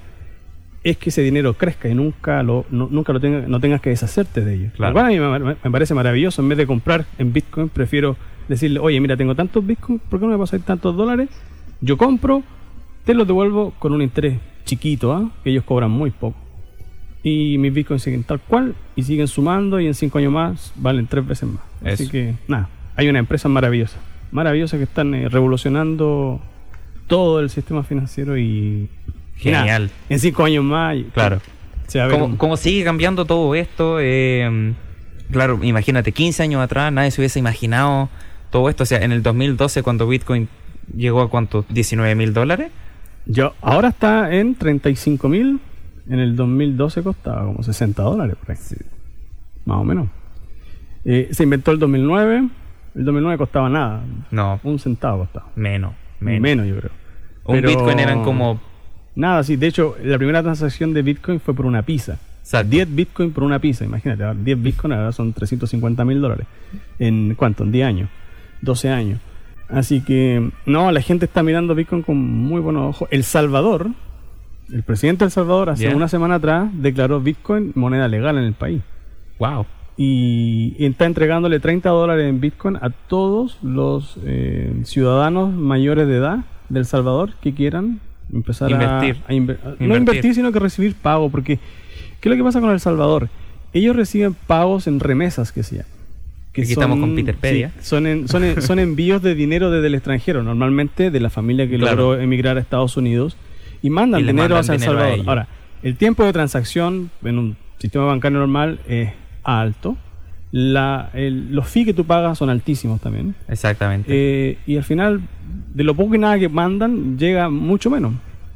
[0.83, 3.91] es que ese dinero crezca y nunca lo, no, nunca lo tenga- no tengas que
[3.91, 4.69] deshacerte de ello.
[4.75, 4.91] Claro.
[4.91, 6.41] Lo cual a mí me, me parece maravilloso.
[6.41, 10.25] En vez de comprar en Bitcoin, prefiero decirle, oye, mira, tengo tantos Bitcoin, ¿por qué
[10.25, 11.29] no me pasáis tantos dólares?
[11.81, 12.41] Yo compro,
[13.05, 15.29] te los devuelvo con un interés chiquito, ¿ah?
[15.43, 16.37] que ellos cobran muy poco.
[17.23, 21.05] Y mis Bitcoins siguen tal cual y siguen sumando y en cinco años más valen
[21.07, 21.61] tres veces más.
[21.93, 23.97] Así que, nada, hay una empresa maravillosa,
[24.31, 26.41] maravillosa que están eh, revolucionando
[27.07, 28.89] todo el sistema financiero y...
[29.43, 29.91] nada, Genial.
[30.09, 31.41] en cinco años más Claro.
[31.87, 33.97] se va a ver ¿Cómo, un- cómo sigue cambiando todo esto?
[33.99, 34.73] Eh,
[35.31, 38.09] claro, imagínate, 15 años atrás nadie se hubiese imaginado
[38.49, 38.83] todo esto.
[38.83, 40.47] O sea, en el 2012 cuando Bitcoin
[40.95, 42.71] llegó a cuánto, 19 mil dólares.
[43.25, 45.59] Yo, ahora está en 35 mil.
[46.09, 48.57] En el 2012 costaba como 60 dólares, por ahí.
[49.65, 50.07] Más o menos.
[51.05, 52.49] Eh, se inventó el 2009.
[52.95, 54.01] El 2009 costaba nada.
[54.31, 55.47] No, Un centavo costaba.
[55.55, 55.93] menos.
[56.19, 56.67] Menos, Menos.
[56.67, 56.91] yo creo.
[57.45, 58.59] Un Pero- Bitcoin eran como...
[59.15, 59.55] Nada, sí.
[59.55, 62.17] De hecho, la primera transacción de Bitcoin fue por una pizza.
[62.41, 62.69] Exacto.
[62.69, 63.83] 10 Bitcoin por una pizza.
[63.85, 66.47] Imagínate, ahora 10 Bitcoin ahora son 350 mil dólares.
[66.99, 67.63] ¿En cuánto?
[67.63, 68.09] En 10 años.
[68.61, 69.19] 12 años.
[69.73, 73.07] Así que, no, la gente está mirando Bitcoin con muy buenos ojos.
[73.11, 73.87] El Salvador,
[74.71, 78.53] el presidente de El Salvador, hace una semana atrás declaró Bitcoin moneda legal en el
[78.53, 78.81] país.
[79.39, 79.65] Wow.
[79.97, 86.39] Y está entregándole 30 dólares en Bitcoin a todos los eh, ciudadanos mayores de edad
[86.69, 87.99] del Salvador que quieran
[88.33, 89.23] empezar a- Invertir.
[89.27, 89.97] a, inver- a- no Invertir.
[89.99, 91.29] invertir, sino que recibir pago.
[91.29, 91.57] Porque,
[92.19, 93.29] ¿qué es lo que pasa con El Salvador?
[93.73, 95.89] Ellos reciben pagos en remesas, que se llama.
[96.53, 97.69] Que Aquí estamos con Peterpedia.
[97.79, 101.29] sí, son, en- son, en- son envíos de dinero desde el extranjero, normalmente de la
[101.29, 101.95] familia que Claro.
[102.11, 103.37] logró emigrar a Estados Unidos
[103.81, 105.19] y mandan Y dinero hacia El a Salvador.
[105.27, 105.47] Ahora,
[105.81, 109.11] el tiempo de transacción en un sistema bancario normal es
[109.43, 109.95] alto.
[110.51, 113.33] La, el- los fees que tú pagas son altísimos también.
[113.47, 114.09] Exactamente.
[114.13, 115.21] Eh, y al final,
[115.73, 118.13] de lo poco y nada que mandan, llega mucho menos.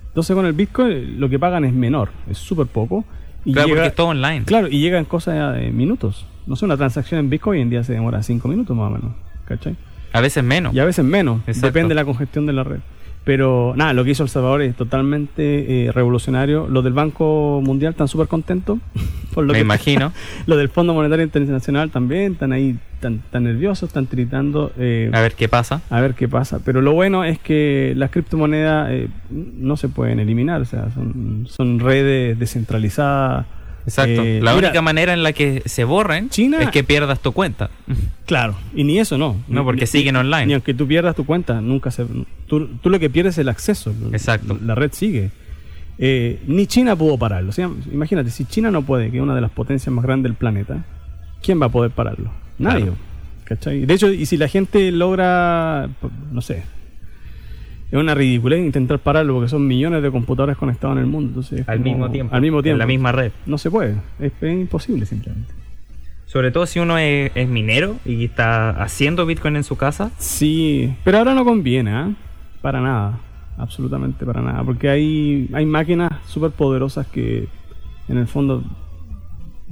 [0.09, 3.05] Entonces con el Bitcoin lo que pagan es menor, es súper poco.
[3.45, 4.43] Y claro, llega- porque es todo online.
[4.43, 6.25] Claro, y llega en cosas de minutos.
[6.47, 8.93] No sé, una transacción en Bitcoin hoy en día se demora 5 minutos más o
[8.93, 9.11] menos.
[9.45, 9.75] ¿Cachai?
[10.13, 10.73] A veces menos.
[10.73, 11.67] Y a veces menos, Exacto.
[11.67, 12.79] depende de la congestión de la red.
[13.23, 16.67] Pero nada, lo que hizo El Salvador es totalmente eh, revolucionario.
[16.69, 18.77] Los del Banco Mundial están súper contentos.
[19.33, 20.13] por lo Me que- imagino.
[20.45, 24.71] Los del Fondo Monetario Internacional también están ahí tan, tan nerviosos, están tiritando.
[24.77, 25.81] eh, A ver qué pasa.
[25.89, 26.59] a ver qué pasa.
[26.63, 31.47] Pero lo bueno es que las criptomonedas eh, no se pueden eliminar, o sea, son,
[31.49, 33.47] son redes descentralizadas.
[33.85, 34.23] Exacto.
[34.23, 37.31] Eh, la mira, única manera en la que se borren China- es que pierdas tu
[37.33, 37.69] cuenta.
[38.25, 39.37] Claro, y ni eso no.
[39.47, 40.47] No, porque Ni- siguen online.
[40.47, 42.05] Ni aunque tú pierdas tu cuenta, nunca se.
[42.47, 43.93] Tú, tú lo que pierdes es el acceso.
[44.11, 44.57] Exacto.
[44.63, 45.29] La red sigue.
[45.97, 47.49] Eh, ni China pudo pararlo.
[47.49, 50.31] O sea, imagínate, si China no puede, que es una de las potencias más grandes
[50.31, 50.83] del planeta,
[51.43, 52.31] ¿quién va a poder pararlo?
[52.57, 52.81] Nadie.
[52.85, 52.95] Claro.
[53.45, 53.85] ¿Cachai?
[53.85, 55.87] De hecho, y si la gente logra,
[56.31, 56.63] no sé,
[57.91, 61.29] es una ridiculez intentar pararlo porque son millones de computadores conectados en el mundo.
[61.29, 62.35] Entonces, Al como- mismo tiempo.
[62.35, 63.31] Al mismo En la misma red.
[63.45, 63.95] No se puede.
[64.19, 65.53] Es, es imposible simplemente.
[66.25, 70.11] Sobre todo si uno es, es minero y está haciendo Bitcoin en su casa.
[70.17, 72.09] Sí, pero ahora no conviene, ¿ah?
[72.61, 73.19] Para nada,
[73.57, 77.47] absolutamente para nada, porque hay, hay máquinas súper poderosas que
[78.09, 78.63] en el fondo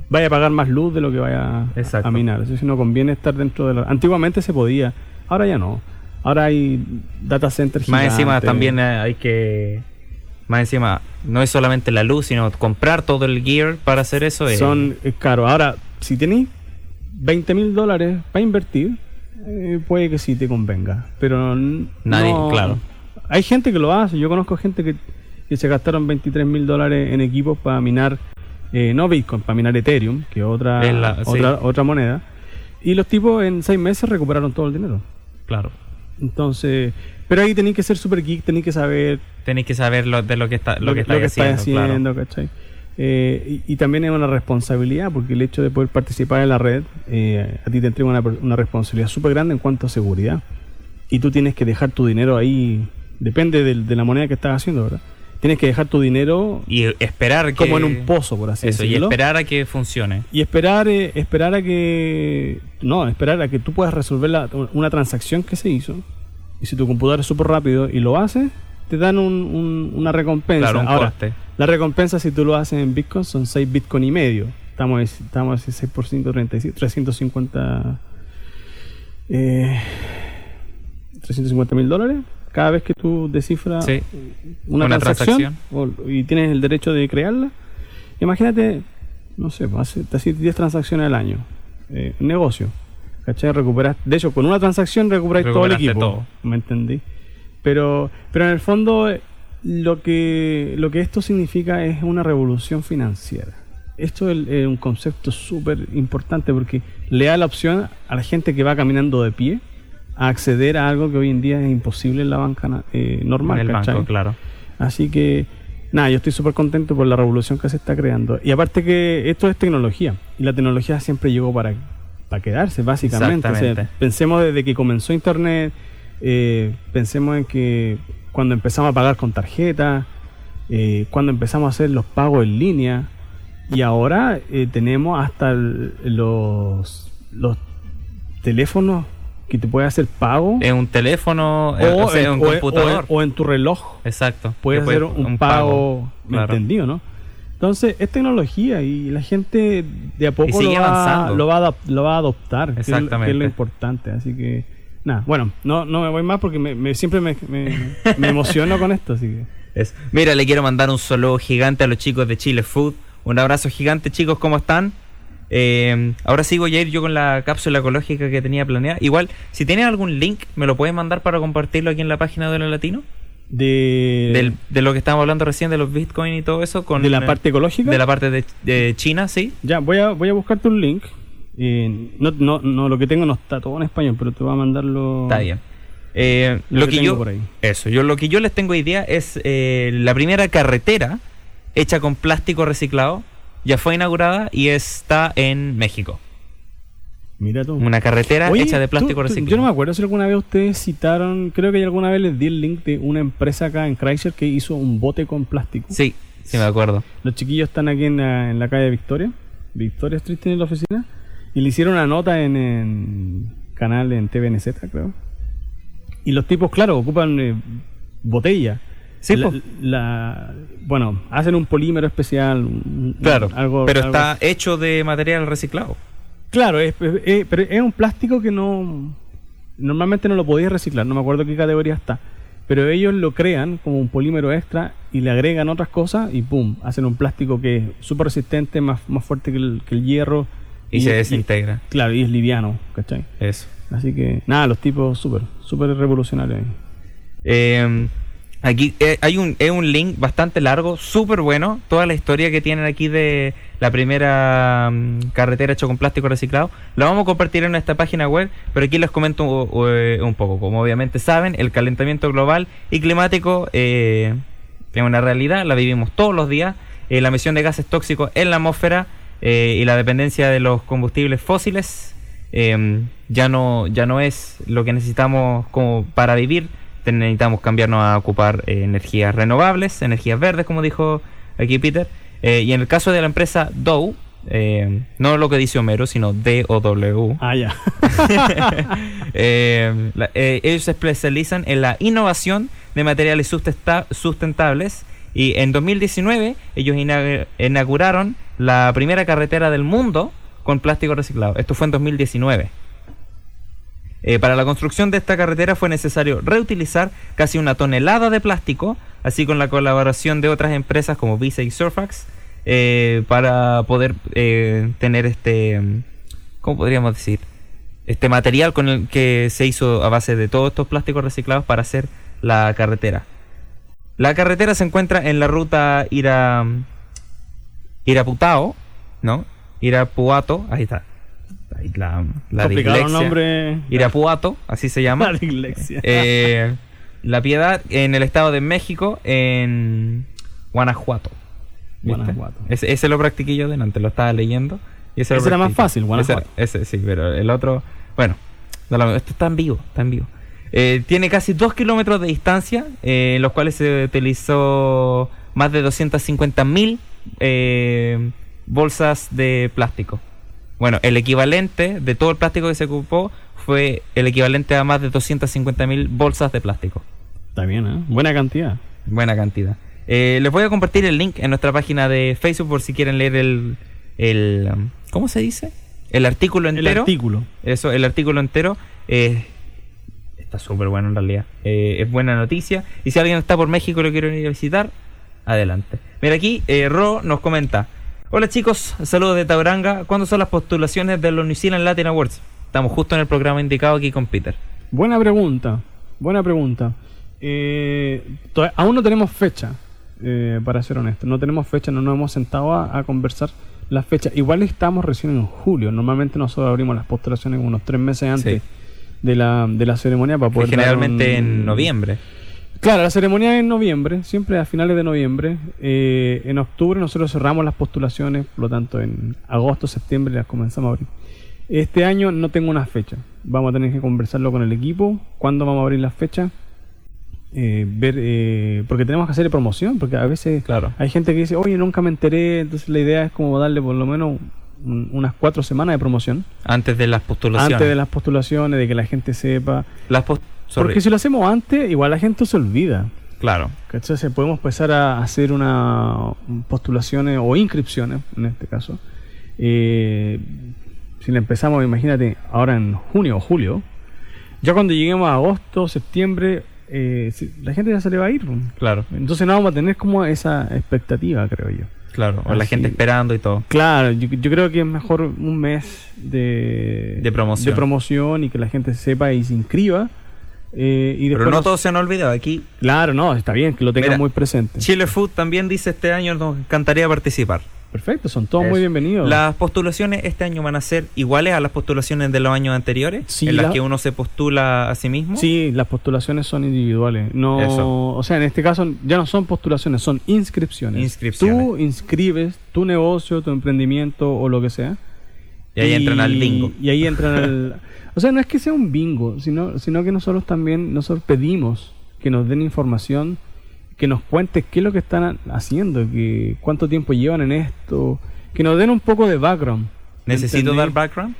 [0.10, 2.08] vaya a pagar más luz de lo que vaya Exacto.
[2.08, 2.42] a minar.
[2.44, 3.82] Eso sí no conviene estar dentro de la...
[3.84, 4.94] Antiguamente se podía,
[5.28, 5.82] ahora ya no.
[6.24, 6.84] Ahora hay
[7.22, 9.82] data centers Más encima también eh, hay que...
[10.48, 14.48] Más encima, no es solamente la luz, sino comprar todo el gear para hacer eso.
[14.48, 15.48] eh, Son es caro.
[15.48, 16.48] Ahora, si tenéis
[17.14, 18.98] 20 mil dólares para invertir,
[19.48, 21.06] eh, puede que sí te convenga.
[21.20, 22.78] Pero Nadie, no- claro.
[23.30, 24.20] Hay gente que lo hace.
[24.20, 24.96] Yo conozco gente que,
[25.48, 28.18] que se gastaron 23 mil dólares en equipos para minar,
[28.74, 31.60] eh, no Bitcoin, para minar Ethereum, que es otra, Es la- otra, sí.
[31.64, 32.22] otra moneda.
[32.82, 35.02] Y los tipos en seis meses recuperaron todo el dinero.
[35.46, 35.72] Claro.
[36.24, 36.94] Entonces,
[37.28, 40.38] pero ahí tenéis que ser super geek, tenéis que saber Tenéis que saber lo, de
[40.38, 42.14] lo que está lo, que, estáis estáis haciendo.
[42.14, 42.28] claro.
[42.28, 42.50] ¿cachai?
[42.98, 46.58] Eh, y, y también es una responsabilidad, porque el hecho de poder participar en la
[46.58, 48.10] red, eh, a ti te entrega
[48.42, 50.42] una, responsabilidad súper grande en cuanto a seguridad.
[51.10, 52.88] Y tú tienes que dejar tu dinero ahí,
[53.20, 55.02] depende del- de, la moneda que estás haciendo, ¿verdad?
[55.44, 57.54] Tienes que dejar tu dinero Y esperar que...
[57.56, 59.08] como en un pozo, por así Eso, y decirlo.
[59.08, 60.24] esperar a que funcione.
[60.32, 62.60] Y esperar, eh, esperar a que.
[62.82, 65.98] No, esperar a que tú puedas resolver la- una transacción que se hizo.
[66.62, 68.50] Y si tu computador es súper rápido y lo haces,
[68.90, 70.72] te dan un- un- una recompensa.
[70.72, 71.34] Claro, un Ahora, coste.
[71.58, 74.48] la recompensa, si tú lo haces en Bitcoin, son 6 Bitcoin y medio.
[74.72, 78.00] Estamos, en- estamos en 6%, 36, 350.
[79.30, 79.80] Eh,
[81.22, 82.18] 350 mil dólares.
[82.54, 84.00] Cada vez que tú descifras Sí.
[84.68, 85.58] una, Una transacción,
[86.08, 87.50] y tienes el derecho de crearla,
[88.22, 88.82] imagínate,
[89.36, 91.38] no sé, pues, te haces 10 transacciones al año.
[91.90, 92.70] Eh, un negocio.
[93.26, 93.52] ¿Cachai?
[93.54, 96.00] Recuperas, de hecho, con una transacción recuperáis todo el equipo.
[96.00, 96.26] todo.
[96.44, 97.02] ¿Me entendí?
[97.62, 99.22] Pero, pero en el fondo eh,
[99.64, 103.54] lo que, lo que esto significa es una revolución financiera.
[103.98, 108.54] Esto es, es un concepto súper importante porque le da la opción a la gente
[108.54, 109.60] que va caminando de pie
[110.16, 113.60] a acceder a algo que hoy en día es imposible en la banca eh, normal.
[113.60, 114.36] en el banco, claro.
[114.80, 115.46] Así que,
[115.92, 118.40] nada, yo estoy súper contento por la revolución que se está creando.
[118.44, 120.16] Y aparte que esto es tecnología.
[120.38, 121.74] Y la tecnología siempre llegó para,
[122.30, 123.48] para quedarse, básicamente.
[123.48, 123.94] O sea, Exactamente.
[124.00, 125.74] pensemos desde que comenzó Internet,
[126.22, 127.98] eh, pensemos en que
[128.32, 130.06] cuando empezamos a pagar con tarjeta,
[130.70, 133.10] eh, cuando empezamos a hacer los pagos en línea,
[133.72, 137.58] y ahora eh, tenemos hasta los, los
[138.42, 139.06] teléfonos
[139.48, 140.58] que te puede hacer pago.
[140.62, 143.06] Es un teléfono, eh, o, sea, en, un o en- computador.
[143.08, 144.54] o en- o en tu reloj Exacto.
[144.62, 146.54] puedes hacer un, pago, ¿me claro.
[146.54, 147.02] entendido, no?
[147.54, 149.86] Entonces, es tecnología y la gente
[150.18, 152.98] de a poco lo va, lo, va lo va a adoptar, que es, lo- que
[152.98, 153.34] es Exactamente.
[153.36, 154.12] lo importante.
[154.12, 154.66] Así que,
[155.06, 157.78] nada, bueno, no, no me voy más porque me, me- siempre me, me-
[158.18, 159.46] me emociono con esto, así que...
[159.76, 162.94] Es- Mira, le quiero mandar un saludo gigante a los chicos de Chile Food.
[163.24, 164.92] Un abrazo gigante, chicos, ¿cómo están?
[165.56, 168.98] Eh, ahora sí voy a ir yo con la cápsula ecológica que tenía planeada.
[169.02, 172.52] Igual, si tienes algún link, ¿me lo puedes mandar para compartirlo aquí en la página
[172.52, 173.04] de lo latino?
[173.50, 176.86] De, Del- de lo que estábamos hablando recién, de los bitcoin y todo eso.
[176.86, 177.92] Con, de la parte ecológica.
[177.92, 179.54] De la parte de, de China, sí.
[179.62, 181.04] Ya, voy a, voy a buscarte un link.
[181.58, 184.54] Eh, no, no, no, lo que tengo no está todo en español, pero te voy
[184.54, 185.28] a mandarlo...
[185.30, 185.60] Está bien.
[186.16, 187.42] Eh, Lo lo que yo, por ahí.
[187.62, 191.20] eso, yo lo que yo les tengo idea es eh, la primera carretera
[191.76, 193.22] hecha con plástico reciclado.
[193.66, 196.20] Ya fue inaugurada y está en México.
[197.40, 197.76] Mira tú.
[197.76, 199.50] Una carretera Oye, hecha de plástico tú- reciclado.
[199.50, 202.46] Yo no me acuerdo si alguna vez ustedes citaron, creo que alguna vez les di
[202.48, 205.88] el link de una empresa acá en Chrysler que hizo un bote con plástico.
[205.90, 207.04] Sí, sí me acuerdo.
[207.24, 209.32] Los chiquillos están aquí en la, en la calle Victoria,
[209.74, 211.06] Victoria Street en la oficina,
[211.54, 215.12] y le hicieron una nota en, en canal en TVNZ, creo.
[216.26, 217.56] Y los tipos, claro, ocupan eh,
[218.22, 218.80] botella.
[219.24, 219.36] Sí,
[219.82, 220.54] La-
[220.86, 225.96] bueno, hacen un polímero especial, un- Claro, algo, pero algo- está hecho de material reciclado.
[226.50, 229.16] Claro, es, es- es- pero es un plástico que no.
[229.78, 232.20] Normalmente no lo podías reciclar, no me acuerdo qué categoría está.
[232.68, 236.76] Pero ellos lo crean como un polímero extra y le agregan otras cosas y ¡pum!
[236.84, 240.48] Hacen un plástico que es súper resistente, más, más fuerte que el, que el hierro.
[240.92, 241.82] Y, se desintegra.
[241.90, 243.26] claro, y es liviano, ¿cachai?
[243.40, 243.68] Eso.
[243.90, 246.66] Así que, nada, los tipos súper, súper revolucionarios ahí.
[247.46, 248.08] Eh,
[248.64, 251.80] aquí eh, hay un, es un link bastante largo, súper bueno.
[251.90, 256.72] Toda la historia que tienen aquí de la primera mm, carretera hecha con plástico reciclado.
[256.96, 260.34] La vamos a compartir en nuestra página web, pero aquí les comento uh, eh, un
[260.34, 260.60] poco.
[260.60, 264.34] Como obviamente saben, el calentamiento global y climático eh,
[264.94, 266.76] es una realidad, la vivimos todos los días.
[267.10, 269.08] Eh, la emisión de gases tóxicos en la atmósfera
[269.42, 272.10] eh, y la dependencia de los combustibles fósiles
[273.30, 276.68] ya no ya no es lo que necesitamos como para vivir
[277.12, 281.22] necesitamos cambiarnos a ocupar eh, energías renovables energías verdes como dijo
[281.58, 282.08] aquí Peter
[282.46, 284.16] Eh, y en el caso de la empresa Dow
[284.48, 287.74] eh, no lo que dice Homero sino D-O-W Ah, ya.
[289.34, 296.98] la- ellos se especializan en la innovación de materiales sustenta- sustentables y en 2019 ellos
[296.98, 300.32] ina- inauguraron la primera carretera del mundo
[300.64, 301.56] con plástico reciclado.
[301.58, 302.70] Esto fue en 2019.
[304.24, 308.96] Eh, para la construcción de esta carretera fue necesario reutilizar casi una tonelada de plástico,
[309.22, 312.26] así con la colaboración de otras empresas como Visa y Surfax,
[312.66, 315.82] eh, para poder eh, tener este,
[316.62, 317.42] ¿cómo podríamos decir?
[318.08, 321.82] Este material con el que se hizo a base de todos estos plásticos reciclados para
[321.82, 322.08] hacer
[322.42, 323.24] la carretera.
[324.18, 326.66] La carretera se encuentra en la ruta Ira,
[328.06, 328.76] Iraputao,
[329.22, 329.46] ¿no?
[329.82, 331.04] Irapuato, ahí está.
[331.96, 333.80] La, la Complicado nombre.
[333.90, 335.32] Irapuato, así se llama.
[335.32, 336.00] La dislexia.
[336.04, 336.76] Eh,
[337.24, 340.26] la Piedad en el estado de México, en
[340.74, 341.32] Guanajuato.
[342.02, 342.60] Guanajuato.
[342.68, 344.80] Ese, ese lo practiqué yo delante, lo estaba leyendo.
[345.16, 346.48] Y ese, era más fácil, Guanajuato.
[346.58, 347.84] Ese, ese sí, pero el otro,
[348.18, 348.36] bueno,
[348.90, 350.28] esto está en vivo, está en vivo.
[350.72, 355.84] Eh, tiene casi dos kilómetros de distancia, eh, en los cuales se utilizó más de
[355.84, 357.00] 250 mil
[357.40, 358.32] eh,
[358.66, 360.20] bolsas de plástico.
[360.84, 365.00] Bueno, el equivalente de todo el plástico que se ocupó fue el equivalente a más
[365.00, 367.02] de 250 mil bolsas de plástico.
[367.48, 368.04] Está bien, ¿eh?
[368.10, 368.76] Buena cantidad.
[369.06, 369.78] Buena cantidad.
[370.08, 373.18] Eh, les voy a compartir el link en nuestra página de Facebook por si quieren
[373.18, 373.78] leer el,
[374.18, 374.70] el
[375.10, 375.72] ¿cómo se dice?
[376.10, 377.04] El artículo El entero.
[377.04, 377.46] artículo.
[377.64, 378.76] Eso, el artículo entero.
[379.08, 379.46] eh,
[380.38, 381.46] está súper bueno en realidad.
[381.64, 382.84] Eh, es buena noticia.
[383.06, 384.90] Y si alguien está por México y lo quiere ir a visitar,
[385.46, 385.98] adelante.
[386.22, 387.88] Mira aquí, eh, Ro nos comenta.
[388.36, 390.06] Hola chicos, saludos de Tauranga.
[390.06, 392.42] ¿Cuándo son las postulaciones de los New Zealand Latin Awards?
[392.66, 394.56] Estamos justo en el programa indicado aquí con Peter.
[394.90, 395.82] Buena pregunta.
[396.20, 396.94] Buena pregunta.
[397.40, 398.24] Eh,
[398.76, 399.74] aún no tenemos fecha,
[400.24, 401.28] eh, para ser honesto.
[401.28, 403.52] No tenemos fecha, no nos hemos sentado a, a conversar
[403.92, 404.34] las fechas.
[404.36, 405.92] Igual estamos recién en julio.
[405.92, 408.68] Normalmente nosotros abrimos las postulaciones unos tres meses antes Sí.
[409.22, 410.70] de, la, de la ceremonia para poder.
[410.72, 412.18] generalmente un- en noviembre.
[412.80, 415.58] Claro, la ceremonia es en noviembre, siempre a finales de noviembre.
[415.82, 420.90] Eh, en octubre nosotros cerramos las postulaciones, por lo tanto en agosto, septiembre las comenzamos
[420.90, 421.08] a abrir.
[421.70, 423.16] Este año no tengo una fecha.
[423.46, 425.18] Vamos a tener que conversarlo con el equipo.
[425.38, 426.52] ¿Cuándo vamos a abrir las fechas?
[427.56, 430.92] Eh, ver, eh, porque tenemos que hacer promoción, porque a veces Claro.
[430.98, 432.62] hay gente que dice, oye, nunca me enteré.
[432.62, 434.40] Entonces la idea es como darle por lo menos
[434.84, 437.76] un- unas cuatro semanas de promoción Antes de las postulaciones.
[437.76, 439.86] antes de las postulaciones, de que la gente sepa.
[440.10, 440.42] Las pos-
[440.74, 440.88] sorry.
[440.88, 443.06] Porque si lo hacemos antes, igual la gente se olvida.
[443.40, 443.70] Claro.
[444.02, 446.32] Se podemos empezar a hacer una
[446.70, 449.00] postulaciones o inscripciones, en este caso.
[449.58, 450.40] Eh,
[451.20, 453.82] si le empezamos, imagínate, ahora en junio o julio,
[454.62, 458.46] ya cuando lleguemos a agosto, septiembre, eh, la gente ya se le va a ir.
[458.46, 458.60] pues.
[458.78, 459.06] Claro.
[459.14, 461.86] Entonces no vamos a tener como esa expectativa, creo yo.
[462.14, 462.44] Claro.
[462.46, 463.64] O la gente esperando y todo.
[463.68, 467.72] Claro, yo, yo creo que es mejor un mes de, De promoción.
[467.72, 470.10] de promoción y que la gente sepa y se inscriba.
[470.76, 472.32] Eh, y después Pero no nos- todos se han olvidado.
[472.32, 474.80] Aquí Claro, no, está bien que lo tengan Mira, muy presente.
[474.80, 477.62] Chile Food también dice este año nos encantaría participar.
[477.92, 478.72] Perfecto, son todos Eso.
[478.72, 479.30] muy bienvenidos.
[479.30, 483.26] Las postulaciones este año van a ser iguales a las postulaciones de los años anteriores,
[483.28, 485.38] Sí, en las la- que uno se postula a sí mismo.
[485.38, 487.36] Sí, las postulaciones son individuales.
[487.36, 488.16] No, Eso.
[488.16, 491.04] o sea, en este caso ya no son postulaciones, son inscripciones.
[491.04, 491.56] Inscripciones.
[491.68, 494.98] Tú inscribes tu negocio, tu emprendimiento o lo que sea.
[495.76, 496.72] Y ahí entran al bingo.
[496.82, 497.76] Y ahí entran al...
[498.16, 501.96] O sea, no es que sea un bingo, sino, sino que nosotros también nosotros pedimos
[502.20, 503.40] que nos den información,
[503.98, 508.20] que nos cuentes qué es lo que están haciendo, que cuánto tiempo llevan en esto,
[508.54, 509.88] que nos den un poco de background.
[510.28, 511.34] ¿Necesito dar background?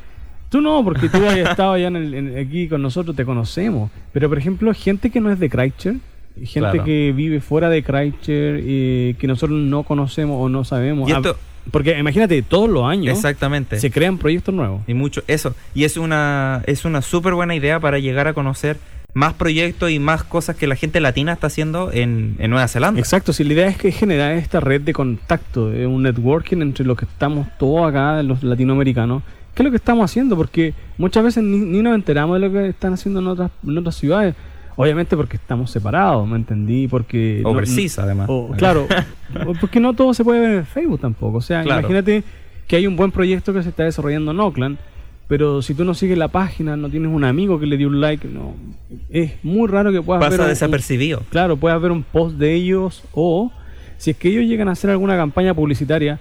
[0.50, 3.92] Tú no, porque tú has estado allá en el- en- aquí con nosotros, te conocemos.
[4.12, 5.98] Pero, por ejemplo, gente que no es de Christchurch,
[6.38, 6.84] gente Claro.
[6.84, 8.28] que vive fuera de Christchurch,
[8.66, 11.08] eh, que nosotros no conocemos o no sabemos.
[11.08, 11.38] Y esto-
[11.72, 13.80] porque imagínate, todos los años Exactamente.
[13.80, 14.82] se crean proyectos nuevos.
[14.88, 15.56] Y mucho, eso.
[15.74, 18.78] Y es una, es una súper buena idea para llegar a conocer
[19.14, 23.00] más proyectos y más cosas que la gente latina está haciendo en, en Nueva Zelanda.
[23.00, 26.86] Exacto, si la idea es que generar esta red de contacto, eh, un networking entre
[26.86, 29.22] los que estamos todos acá, los latinoamericanos,
[29.54, 30.36] ¿qué es lo que estamos haciendo?
[30.36, 33.78] Porque muchas veces ni, ni nos enteramos de lo que están haciendo en otras, en
[33.78, 34.36] otras ciudades.
[34.76, 36.88] Obviamente porque estamos separados, ¿me entendí?
[36.88, 37.40] Porque...
[37.44, 38.28] no- Overseas, además.
[38.30, 38.88] o, claro,
[39.48, 41.38] o porque no todo se puede ver en Facebook tampoco.
[41.38, 41.82] O sea, Claro.
[41.82, 42.24] imagínate
[42.68, 44.78] que hay un buen proyecto que se está desarrollando en Oakland,
[45.28, 48.02] pero si tú no sigues la página, no tienes un amigo que le dio un
[48.02, 48.56] like, no,
[49.10, 51.22] es muy raro que puedas ver Pasa un- un- desapercibido.
[51.30, 53.52] Claro, puedes ver un post de ellos o
[53.98, 56.20] si es que ellos llegan a hacer alguna campaña publicitaria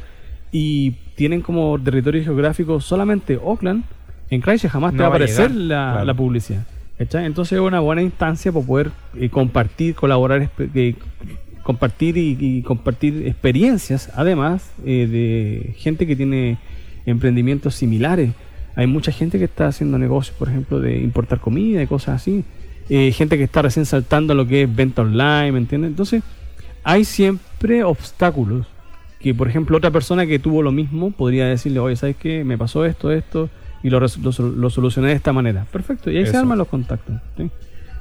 [0.52, 3.84] y tienen como territorio geográfico solamente Oakland,
[4.30, 6.04] en Christchurch jamás te No va a va a aparecer llegar, la, claro.
[6.06, 6.62] la publicidad.
[6.98, 10.94] Entonces es una buena instancia para poder eh, compartir, colaborar, eh,
[11.62, 16.58] compartir y, compartir experiencias, además eh, de gente que tiene
[17.06, 18.30] emprendimientos similares.
[18.74, 22.44] Hay mucha gente que está haciendo negocios, por ejemplo, de importar comida y cosas así.
[22.88, 25.86] Gente que está recién saltando lo que es venta online, ¿me?
[25.86, 26.22] Entonces,
[26.84, 28.66] hay siempre obstáculos
[29.20, 32.44] que, por ejemplo, otra persona que tuvo lo mismo podría decirle, oye, ¿sabes qué?
[32.44, 33.48] Me pasó esto, esto,
[33.82, 34.06] y lo, lo,
[34.56, 35.66] lo solucioné de esta manera.
[35.72, 37.16] Perfecto, y ahí se arman los contactos.
[37.36, 37.50] ¿sí?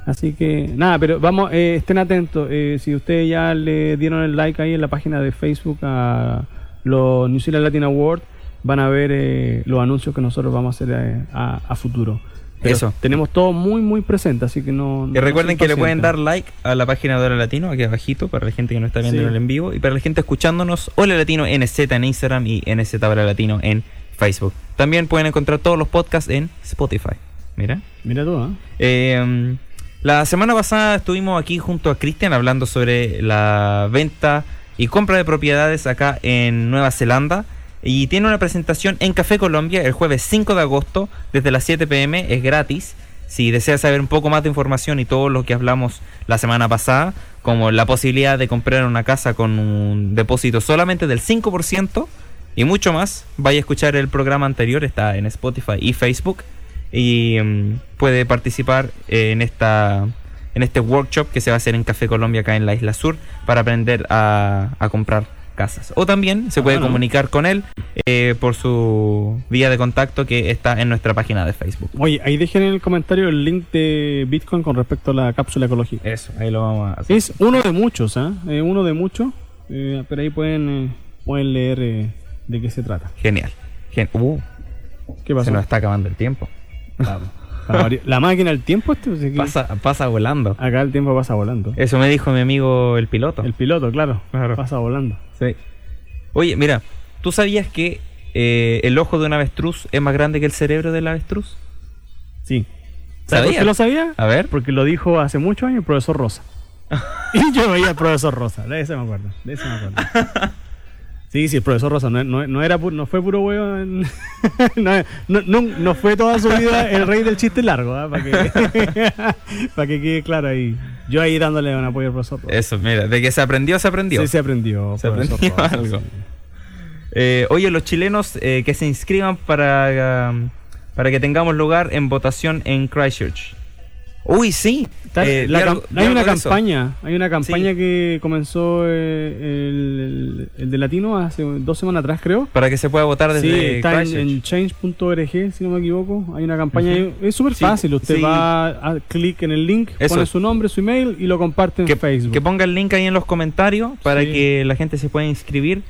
[0.06, 2.48] Así que, nada, pero vamos, eh, estén atentos.
[2.50, 6.42] eh, si ustedes ya le dieron el like ahí en la página de Facebook a
[6.84, 8.22] los New Zealand Latin Awards,
[8.64, 12.20] van a ver eh, los anuncios que nosotros vamos a hacer eh, a, a futuro.
[12.60, 12.94] Pero Eso.
[13.00, 15.10] Tenemos todo muy, muy presente, así que no.
[15.12, 18.28] Y recuerden que le pueden dar like a la página de Hola Latino, aquí abajito,
[18.28, 19.24] para la gente que no está viendo Sí.
[19.24, 19.72] en el en vivo.
[19.72, 23.82] Y para la gente escuchándonos, Hola Latino NZ en Instagram y NZ Hola Latino en
[24.22, 24.52] Facebook.
[24.76, 27.16] También pueden encontrar todos los podcasts en Spotify.
[27.56, 27.80] Mira.
[28.04, 28.50] Mira tú, ¿ah?
[28.78, 29.56] Eh,
[30.02, 34.44] la semana pasada estuvimos aquí junto a Cristian hablando sobre la venta
[34.78, 37.44] y compra de propiedades acá en Nueva Zelanda.
[37.82, 41.88] Y tiene una presentación en Café Colombia el jueves 5 de agosto desde las 7
[41.88, 42.32] pm.
[42.32, 42.94] Es gratis.
[43.26, 46.68] Si deseas saber un poco más de información y todo lo que hablamos la semana
[46.68, 47.12] pasada,
[47.42, 52.06] como la posibilidad de comprar una casa con un depósito solamente del 5%
[52.54, 56.42] y mucho más, vaya a escuchar el programa anterior, está en Spotify y Facebook
[56.92, 60.06] y mm, puede participar en esta
[60.54, 62.92] en este workshop que se va a hacer en Café Colombia acá en la Isla
[62.92, 65.24] Sur para aprender a, a comprar
[65.54, 65.92] casas.
[65.96, 66.88] O también se puede bueno.
[66.88, 67.62] comunicar con él
[68.06, 71.90] eh, por su vía de contacto que está en nuestra página de Facebook.
[71.98, 75.66] Oye, ahí dejen en el comentario el link de Bitcoin con respecto a la cápsula
[75.66, 76.08] ecológica.
[76.08, 77.16] Eso, ahí lo vamos a hacer.
[77.16, 78.32] Es uno de muchos, ¿ah?
[78.48, 79.32] Eh, uno de muchos,
[79.68, 80.88] eh, pero ahí pueden, eh,
[81.24, 82.10] pueden leer eh,
[82.52, 83.10] de qué se trata.
[83.16, 83.50] Genial.
[83.90, 84.38] Gen- uh,
[85.24, 85.46] ¿Qué pasó?
[85.46, 86.48] se nos está acabando el tiempo.
[87.68, 88.00] Variar.
[88.04, 90.52] La máquina del tiempo, este, que Pasa, pasa volando.
[90.58, 91.72] acá el tiempo pasa volando.
[91.76, 93.42] Eso me dijo mi amigo el piloto.
[93.42, 94.56] El piloto, claro, Claro.
[94.56, 95.16] pasa volando.
[95.38, 95.54] Sí.
[96.32, 96.82] Oye, mira,
[97.20, 98.00] ¿tú sabías que
[98.34, 101.56] eh, el ojo de un avestruz es más grande que el cerebro del avestruz?
[102.42, 102.66] Sí.
[103.26, 104.12] ¿Sabes por lo sabía?
[104.16, 104.48] A ver.
[104.48, 106.42] Porque lo dijo hace muchos años el profesor Rosa.
[107.34, 109.30] y yo veía al profesor Rosa, de ese me acuerdo.
[109.44, 109.96] De ese me acuerdo.
[111.32, 114.02] Sí, sí, el profesor Rosa no, no, no era no fue puro huevo en-
[115.26, 118.32] no, fue toda su vida el rey del chiste largo, para que
[119.74, 120.76] para que quede claro ahí.
[121.08, 122.54] Yo ahí dándole un apoyo al profesor Rosa.
[122.54, 124.20] Eso, mira, de que se aprendió, se aprendió.
[124.20, 124.96] Sí, se aprendió.
[124.98, 125.98] Se aprendió Rosa, algo.
[126.00, 126.04] sí.
[127.12, 130.50] Eh, oye, los chilenos eh, que se inscriban para, um,
[130.94, 133.54] para que tengamos lugar en votación en Christchurch.
[134.24, 134.86] Uy, sí.
[135.16, 137.76] Eh, la hay una campaña, hay una campaña Sí.
[137.76, 142.48] que comenzó eh, el, el- el de Latino hace dos semanas atrás, creo.
[142.52, 144.20] Para que se pueda votar Sí, desde está en, Christchurch.
[144.22, 146.34] en change.org, si no me equivoco.
[146.34, 147.92] Hay una campaña, es súper Sí, fácil.
[147.94, 148.22] Usted sí.
[148.22, 150.14] va a clic en el link, Eso.
[150.14, 152.32] pone su nombre, su email y lo comparte en que, Facebook.
[152.32, 154.32] que ponga el link ahí en los comentarios para Sí.
[154.32, 155.82] que la gente se pueda inscribir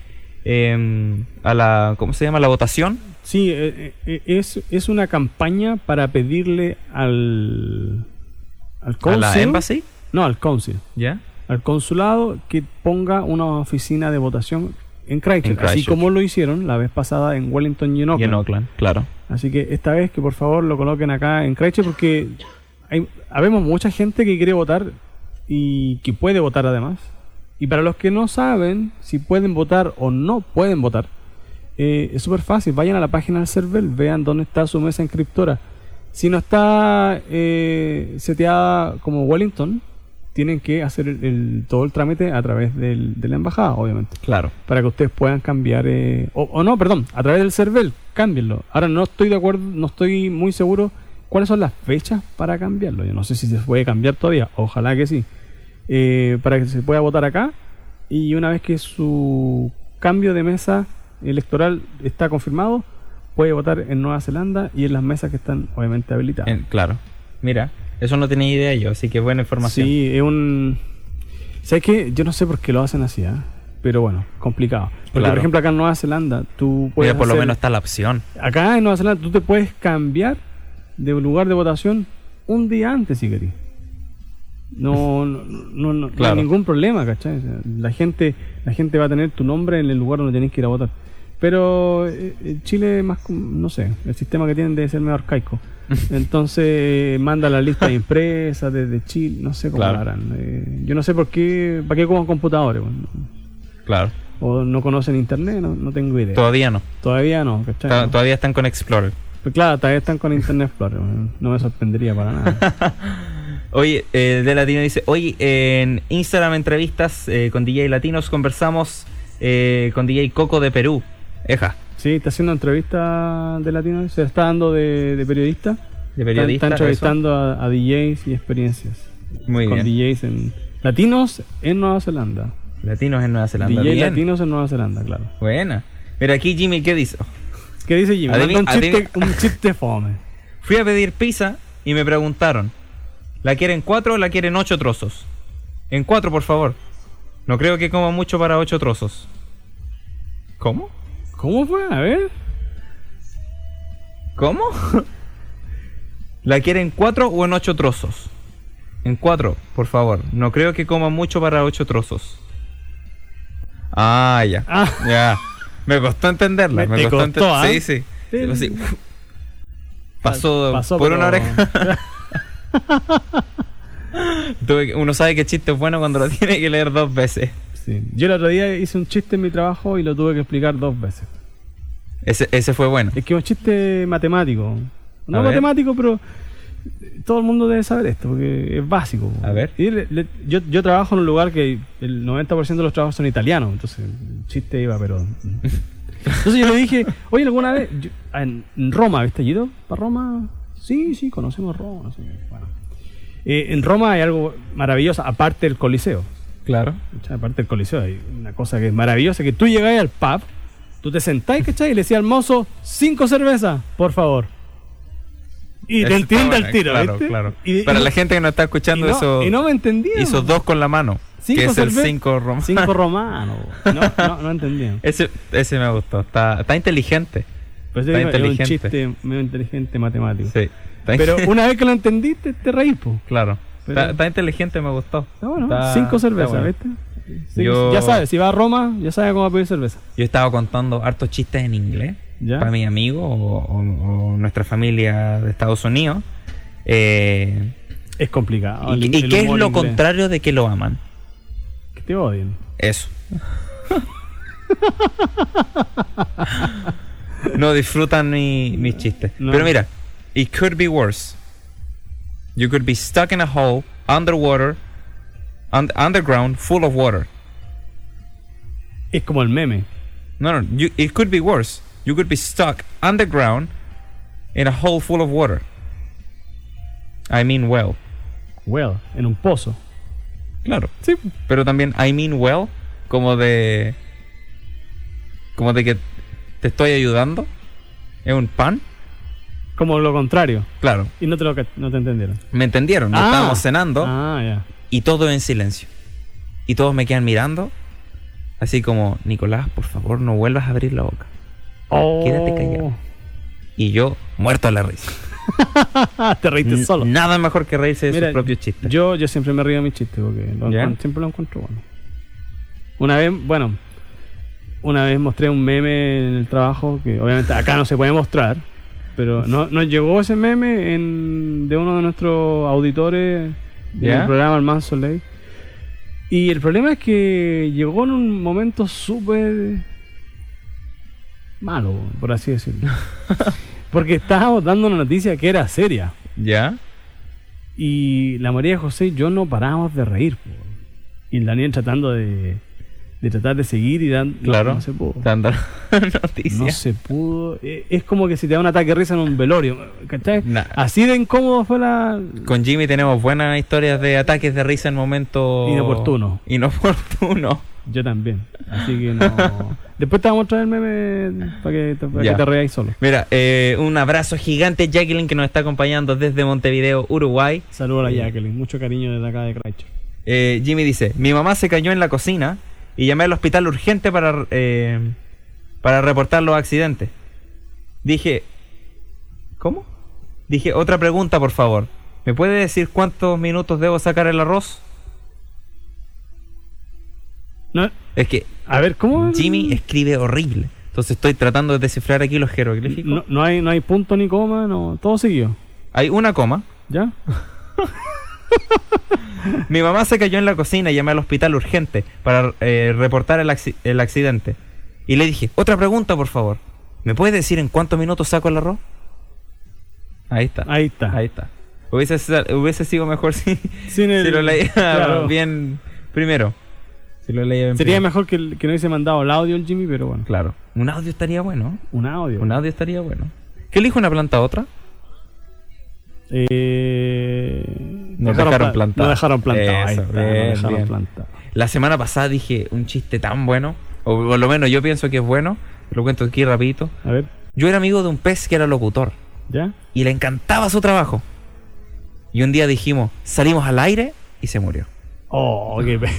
[0.44, 2.40] eh, a la, ¿cómo se llama?
[2.40, 2.98] La votación.
[3.22, 8.04] Sí, eh, eh, es, es una campaña para pedirle al,
[8.82, 9.84] al A la council- embassy.
[10.12, 10.36] No, al
[11.48, 14.74] al consulado que ponga una oficina de votación
[15.06, 18.34] en Christchurch, así como lo hicieron la vez pasada en Wellington y en Y en
[18.34, 18.34] Auckland.
[18.34, 19.06] Oakland, claro.
[19.28, 22.28] Así que esta vez que por favor lo coloquen acá en Christchurch porque
[22.90, 24.92] hay habemos mucha gente que quiere votar
[25.48, 26.98] y que puede votar además.
[27.58, 31.06] Y para los que no saben si pueden votar o no pueden votar,
[31.78, 32.72] eh, es súper fácil.
[32.72, 35.58] Vayan a la página del CERVEL, vean dónde está su mesa inscriptora.
[36.12, 39.80] Si no está eh, seteada como Wellington,
[40.34, 44.16] tienen que hacer el- el- todo el trámite a través del- de la embajada, obviamente
[44.22, 44.50] Claro.
[44.66, 48.62] para que ustedes puedan cambiar eh, o, o no, perdón, a través del CERVEL, cámbienlo.
[48.72, 50.90] Ahora no estoy de acuerdo, no estoy muy seguro
[51.28, 53.04] cuáles son las fechas para cambiarlo.
[53.04, 55.24] Yo no sé si se puede cambiar todavía, ojalá que sí.
[55.88, 57.52] Eh, para que se pueda votar acá
[58.08, 60.86] y una vez que su cambio de mesa
[61.24, 62.84] electoral está confirmado,
[63.36, 66.48] puede votar en Nueva Zelanda y en las mesas que están obviamente habilitadas.
[66.50, 66.96] En- claro.
[67.42, 67.70] Mira,
[68.00, 69.86] eso no tenía idea yo, así que buena información.
[69.86, 70.78] Sí, es un...
[71.62, 72.12] ¿Sabes qué?
[72.14, 73.44] Yo no sé por qué lo hacen así, ¿ah?
[73.82, 74.90] Pero bueno, complicado.
[75.06, 75.30] Porque, Claro.
[75.34, 78.22] por ejemplo, acá en Nueva Zelanda, tú puedes Mira, por lo menos está la opción.
[78.40, 80.36] Acá en Nueva Zelanda, tú te puedes cambiar
[80.96, 82.06] de lugar de votación
[82.46, 83.50] un día antes, si querés.
[84.74, 86.34] No, no, no, no- no Claro.
[86.36, 87.36] hay ningún problema, ¿cachai?
[87.36, 90.32] O sea, la gente la gente va a tener tu nombre en el lugar donde
[90.32, 90.88] tenés que ir a votar.
[91.42, 95.14] Pero eh, eh, Chile más, como- no sé, el sistema que tienen debe ser medio
[95.14, 95.58] arcaico.
[96.10, 99.98] Entonces manda la lista de empresas desde Chile, no sé cómo Claro.
[99.98, 100.20] harán.
[100.38, 102.96] Eh, yo no sé por qué, para qué coman computadores, bueno.
[103.84, 104.10] Claro.
[104.38, 106.34] o no conocen internet, no, no tengo idea.
[106.36, 106.80] Todavía no.
[107.02, 107.90] Todavía no, ¿cachai?
[107.90, 109.12] Ta- Todavía están con Explorer.
[109.42, 112.94] Pues claro, todavía están con Internet Explorer, bueno, no me sorprendería para nada.
[113.72, 119.04] Oye, eh, de Latino dice, oye, en Instagram entrevistas eh, con DJ Latinos conversamos
[119.40, 121.02] eh, con DJ Coco de Perú.
[121.46, 125.76] Eja, Sí, está haciendo entrevista de latino, se está dando de, de periodista.
[126.16, 126.66] de periodista.
[126.66, 129.08] Está, está entrevistando a, a DJs y experiencias.
[129.46, 130.14] Muy con bien.
[130.14, 132.52] DJs en latinos en Nueva Zelanda.
[132.82, 133.82] Latinos en Nueva Zelanda.
[133.82, 135.24] DJs latinos en Nueva Zelanda, claro.
[135.38, 135.84] Buena.
[136.18, 137.18] Mira aquí Jimmy, ¿qué dice?
[137.86, 138.36] ¿Qué dice Jimmy?
[138.36, 140.16] Manda un, chiste, un chiste fome.
[140.62, 142.72] Fui a pedir pizza y me preguntaron,
[143.44, 145.24] ¿la quieren cuatro o la quieren ocho trozos?
[145.88, 146.74] En cuatro, por favor.
[147.46, 149.28] No creo que coma mucho para ocho trozos.
[150.58, 150.90] ¿Cómo?
[151.42, 151.84] ¿Cómo fue?
[151.90, 152.30] A ver.
[154.36, 154.62] ¿Cómo?
[156.44, 158.30] ¿La quieren cuatro o en ocho trozos?
[159.04, 160.20] En cuatro, por favor.
[160.32, 162.38] No creo que coma mucho para ocho trozos.
[163.90, 164.64] Ah, ya.
[164.68, 164.88] Ah.
[165.06, 165.36] Ya.
[165.86, 166.86] Me costó entenderla.
[166.86, 167.66] Me- costó costó, enten- ¿ah?
[167.68, 168.04] Sí, sí.
[170.22, 171.68] Pasó, Pasó, por pero- una oreja.
[174.96, 177.50] Uno sabe que chiste es bueno cuando lo tiene que leer dos veces.
[177.84, 178.00] Sí.
[178.14, 180.78] Yo el otro día hice un chiste en mi trabajo y lo tuve que explicar
[180.78, 181.26] dos veces.
[182.24, 183.10] Ese, ese fue bueno.
[183.14, 184.76] Es que es un chiste matemático.
[185.26, 185.50] No A ver.
[185.50, 186.20] matemático, pero
[187.24, 189.32] todo el mundo debe saber esto, porque es básico.
[189.42, 189.70] A ver.
[189.78, 193.16] Y le- le- yo, yo trabajo en un lugar que el 90% de los trabajos
[193.16, 195.26] son italianos, entonces el chiste iba, pero...
[196.24, 197.88] Entonces yo le dije, oye, ¿alguna vez?
[198.00, 198.62] yo- en,
[198.92, 199.42] Roma, ¿viste?
[199.42, 200.48] ¿Has ido para Roma?
[200.80, 202.12] Sí, sí, conocemos Roma.
[202.14, 202.66] sí, bueno.
[203.44, 206.22] Eh, en Roma hay algo maravilloso, aparte del Coliseo.
[206.64, 206.94] Claro.
[207.30, 210.40] Aparte del Coliseo, hay una cosa que es maravillosa, que tú llegás al pub,
[211.00, 211.90] tú te sentás, ¿cachai?
[211.90, 214.46] Y le decías al mozo, cinco cervezas, por favor.
[215.88, 217.26] Y te entiende al tiro, Claro, ¿viste?
[217.28, 217.54] claro.
[217.64, 219.72] Y- Para y- la gente que no está y escuchando no, eso, y no me
[219.72, 220.20] entendían.
[220.22, 221.18] hizo dos con la mano.
[221.42, 222.38] Cinco que es el cerve- 5
[222.94, 223.56] romano.
[223.86, 225.00] No, no, no entendían.
[225.02, 226.20] Ese, ese me gustó.
[226.20, 227.44] Está, está inteligente.
[227.92, 228.64] Pues Está es un inteligente.
[228.64, 230.48] chiste medio inteligente matemático.
[230.54, 230.70] Sí.
[231.04, 233.20] Pero una vez que lo entendiste, te reís, po.
[233.26, 233.58] Claro.
[233.86, 235.26] Pero- Está, inteligente, me gustó.
[235.40, 236.66] Bueno, Está- cinco cervezas, bueno.
[236.66, 236.88] ¿viste?
[237.54, 239.98] Sí, Yo- Ya sabes, si va a Roma, ya sabes cómo pedir cerveza.
[240.16, 242.58] Yo estaba contando hartos chistes en inglés ¿Ya?
[242.58, 246.22] para mis amigos o, o- o nuestra familia de Estados Unidos.
[246.84, 247.72] Eh,
[248.18, 248.90] Es complicado.
[248.90, 249.70] ¿Y, el- y el qué es lo inglés.
[249.72, 250.98] contrario de que lo aman?
[251.94, 252.54] Que te odien.
[252.78, 253.08] Eso.
[257.56, 259.32] no disfrutan mi- mis chistes.
[259.38, 259.52] No.
[259.52, 259.86] Pero mira,
[260.34, 261.34] it could be worse.
[262.54, 264.76] You could be stuck in a hole, underwater,
[265.72, 267.26] un- underground, full of water.
[269.12, 269.84] Es como el meme.
[270.38, 271.80] No, no, you, it could be worse.
[272.04, 273.68] You could be stuck underground
[274.54, 275.62] in a hole full of water.
[277.30, 277.96] I mean well.
[278.66, 279.74] Well, en un pozo.
[280.64, 280.88] Claro.
[281.02, 281.16] Sí.
[281.48, 282.68] Pero también I mean well,
[283.08, 283.94] como de.
[285.56, 285.96] como de que
[286.60, 287.46] te estoy ayudando.
[288.24, 288.80] Es un pan.
[289.82, 290.64] Como lo contrario.
[290.80, 291.08] Claro.
[291.20, 292.38] Y no te, lo, no te entendieron.
[292.52, 293.12] Me entendieron.
[293.16, 293.24] Ah.
[293.24, 294.64] Estábamos cenando Ah, ya.
[294.90, 295.88] y todo en silencio.
[296.68, 297.72] Y todos me quedan mirando.
[298.60, 301.26] Así como, Nicolás, por favor, no vuelvas a abrir la boca.
[301.88, 302.22] Oh.
[302.24, 302.92] Quédate callado.
[303.76, 305.10] Y yo, muerto a la risa.
[306.40, 307.04] te reíste N- solo.
[307.04, 308.88] Nada mejor que reírse de Mira, sus propios chistes.
[308.88, 310.70] Yo, yo siempre me río de mis chistes porque lo
[311.00, 311.82] siempre lo encuentro bueno.
[313.00, 313.76] Una vez, bueno,
[314.82, 318.58] una vez mostré un meme en el trabajo que obviamente acá no se puede mostrar,
[319.16, 323.50] pero no, nos llegó ese meme en, de uno de nuestros auditores
[323.92, 325.20] del programa El Manso Ley.
[326.30, 329.80] Y el problema es que llegó en un momento súper
[331.60, 332.90] malo, por así decirlo.
[333.90, 336.14] Porque estábamos dando una noticia que era seria.
[336.36, 336.78] ¿Ya?
[337.76, 340.36] Y la María José y yo no parábamos de reír.
[340.36, 340.50] po.
[341.30, 342.56] Y el Daniel tratando de,
[343.22, 344.74] de tratar de seguir y dan, Claro.
[344.74, 345.14] no, se pudo.
[345.22, 345.50] Dando
[345.92, 346.58] noticias.
[346.60, 347.58] No se pudo.
[347.62, 349.78] Eh, Es como que si te da un ataque de risa en un velorio.
[350.08, 350.42] ¿cachai?
[350.44, 350.64] Nah.
[350.74, 352.20] Así de incómodo fue la.
[352.44, 356.40] Con Jimmy tenemos buenas historias de ataques de risa en momentos Inoportuno.
[356.46, 357.60] Inoportuno.
[357.92, 358.40] Yo también.
[358.70, 359.76] Así que no.
[359.98, 362.32] Después te vamos a mostrar el meme para que te, para Ya.
[362.32, 362.92] que te reáis solo.
[363.00, 367.62] Mira, eh, un abrazo gigante Jacqueline que nos está acompañando desde Montevideo, Uruguay.
[367.70, 368.16] Saludos a la Sí.
[368.16, 368.56] Jacqueline.
[368.56, 369.86] Mucho cariño desde acá de Christchurch.
[370.26, 372.56] Eh, Jimmy dice, mi mamá se cayó en la cocina
[372.96, 375.12] y llamé al hospital urgente para, eh,
[375.80, 377.10] para reportar los accidentes.
[378.02, 378.42] Dije,
[379.58, 379.84] ¿cómo?
[380.48, 381.86] Dije, otra pregunta por favor.
[382.24, 384.80] ¿Me puede decir cuántos minutos debo sacar el arroz?
[387.72, 389.32] No, Es que a ver, ¿cómo?
[389.32, 390.68] Jimmy escribe horrible.
[390.88, 393.10] Entonces estoy tratando de descifrar aquí los jeroglíficos.
[393.10, 395.56] No, no hay, no hay punto ni coma, no, todo seguido.
[395.92, 396.62] Hay una coma.
[396.88, 397.12] ¿Ya?
[399.68, 403.40] Mi mamá se cayó en la cocina y llamé al hospital urgente para eh, reportar
[403.40, 404.56] el, acci- el accidente.
[405.06, 406.58] Y le dije, otra pregunta por favor.
[407.04, 408.78] ¿Me puedes decir en cuántos minutos saco el arroz?
[410.28, 410.64] Ahí está.
[410.68, 411.16] Ahí está.
[411.16, 411.48] Ahí está.
[411.90, 413.58] Hubiese, sido mejor si,
[413.98, 415.26] el- lo leía claro.
[415.26, 415.78] bien
[416.14, 416.54] primero.
[417.26, 418.08] Si lo leía bien Sería primero.
[418.08, 420.24] mejor que, no hubiese mandado el audio el Jimmy, pero bueno.
[420.24, 420.54] Claro.
[420.74, 421.78] Un audio estaría bueno.
[421.92, 422.40] Un audio.
[422.40, 423.30] Un audio estaría bueno.
[423.70, 424.64] ¿Qué elijo una planta a otra?
[426.30, 429.08] Eh, Nos dejaron pla- plantado.
[429.08, 429.86] Nos dejaron plantado.
[429.86, 430.88] ahí Eso, está, nos bien, dejaron bien.
[430.88, 431.26] plantado.
[431.54, 435.18] La semana pasada dije un chiste tan bueno, o por lo menos yo pienso que
[435.18, 435.56] es bueno,
[435.90, 436.88] lo cuento aquí rapidito.
[437.04, 439.12] A ver, Yo era amigo de un pez que era locutor
[439.50, 439.72] ¿ya?
[439.92, 441.20] y le encantaba su trabajo.
[442.32, 444.86] Y un día dijimos, salimos al aire y se murió.
[445.28, 446.08] Oh, qué pe-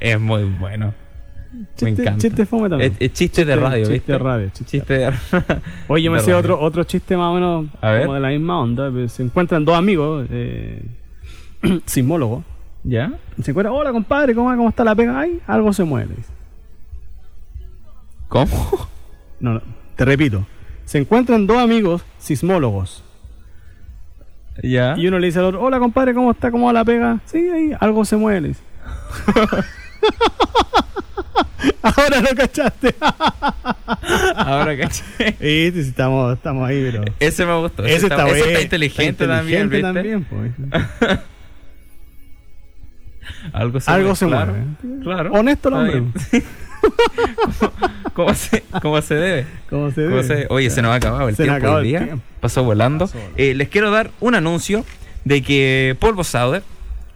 [0.00, 0.94] Es muy bueno.
[1.52, 2.18] Me Chiste- encanta.
[2.18, 2.92] chiste fome también.
[2.92, 4.12] Es, es chiste de radio, chiste ¿viste?
[4.12, 4.64] de radio, chiste.
[4.78, 5.12] Chiste de
[5.88, 6.38] Oye, yo me radio.
[6.38, 8.02] otro, otro chiste más o menos A ver.
[8.02, 8.90] como de la misma onda.
[9.08, 10.82] Se encuentran dos amigos, eh,
[11.86, 12.44] sismólogos.
[12.84, 13.12] ¿Ya?
[13.42, 15.18] Se encuentran, hola compadre, ¿cómo, cómo está la pega?
[15.20, 16.08] Ay, algo se muere.
[16.16, 16.32] dice.
[18.28, 18.88] ¿Cómo?
[19.40, 19.62] No, no,
[19.94, 20.46] te repito.
[20.84, 23.04] Se encuentran dos amigos sismólogos.
[24.62, 24.94] ¿Ya?
[24.98, 26.50] Y uno le dice al otro, hola compadre, ¿cómo está?
[26.50, 27.20] ¿Cómo va la pega?
[27.26, 28.52] Sí, ahí, algo se muere.
[31.82, 32.94] Ahora lo cachaste.
[34.36, 35.04] Ahora caché.
[35.40, 37.04] Sí, estamos, estamos ahí, pero.
[37.20, 37.84] Ese me gustó.
[37.84, 39.82] Ese está, ese está inteligente, también, ¿viste?
[39.82, 40.52] también, pues.
[43.52, 45.02] Algo se Algo se claro, mueve.
[45.02, 45.32] Claro.
[45.32, 46.02] Honesto el hombre.
[47.60, 47.72] ¿Cómo,
[48.14, 49.46] cómo se, ¿Cómo se debe?
[49.70, 50.22] ¿Cómo se ¿Cómo ve?
[50.24, 52.04] se- Oye, se nos ha acabado el Se tiempo acabó el día.
[52.04, 52.24] tiempo.
[52.40, 53.06] Pasó volando.
[53.06, 53.36] Pasó volando.
[53.40, 54.84] Eh, les quiero dar un anuncio
[55.24, 56.62] de que Polvo Sauder,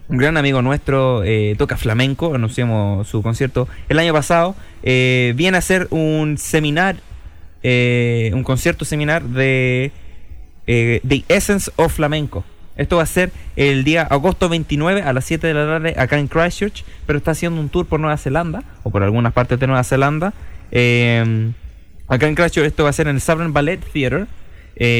[0.08, 5.56] un gran amigo nuestro, eh, toca flamenco, anunciamos su concierto el año pasado, eh, viene
[5.56, 6.96] a hacer un seminar,
[7.62, 9.92] eh, un concierto seminar de
[10.66, 12.44] The Essence of Flamenco.
[12.76, 16.18] Esto va a ser el día agosto 29 a las 7 de la tarde acá
[16.18, 19.66] en Christchurch, pero está haciendo un tour por Nueva Zelanda o por algunas partes de
[19.66, 20.34] Nueva Zelanda.
[20.70, 21.52] Eh,
[22.08, 24.26] Acá en Christchurch esto va a ser en el Sovereign Ballet Theatre.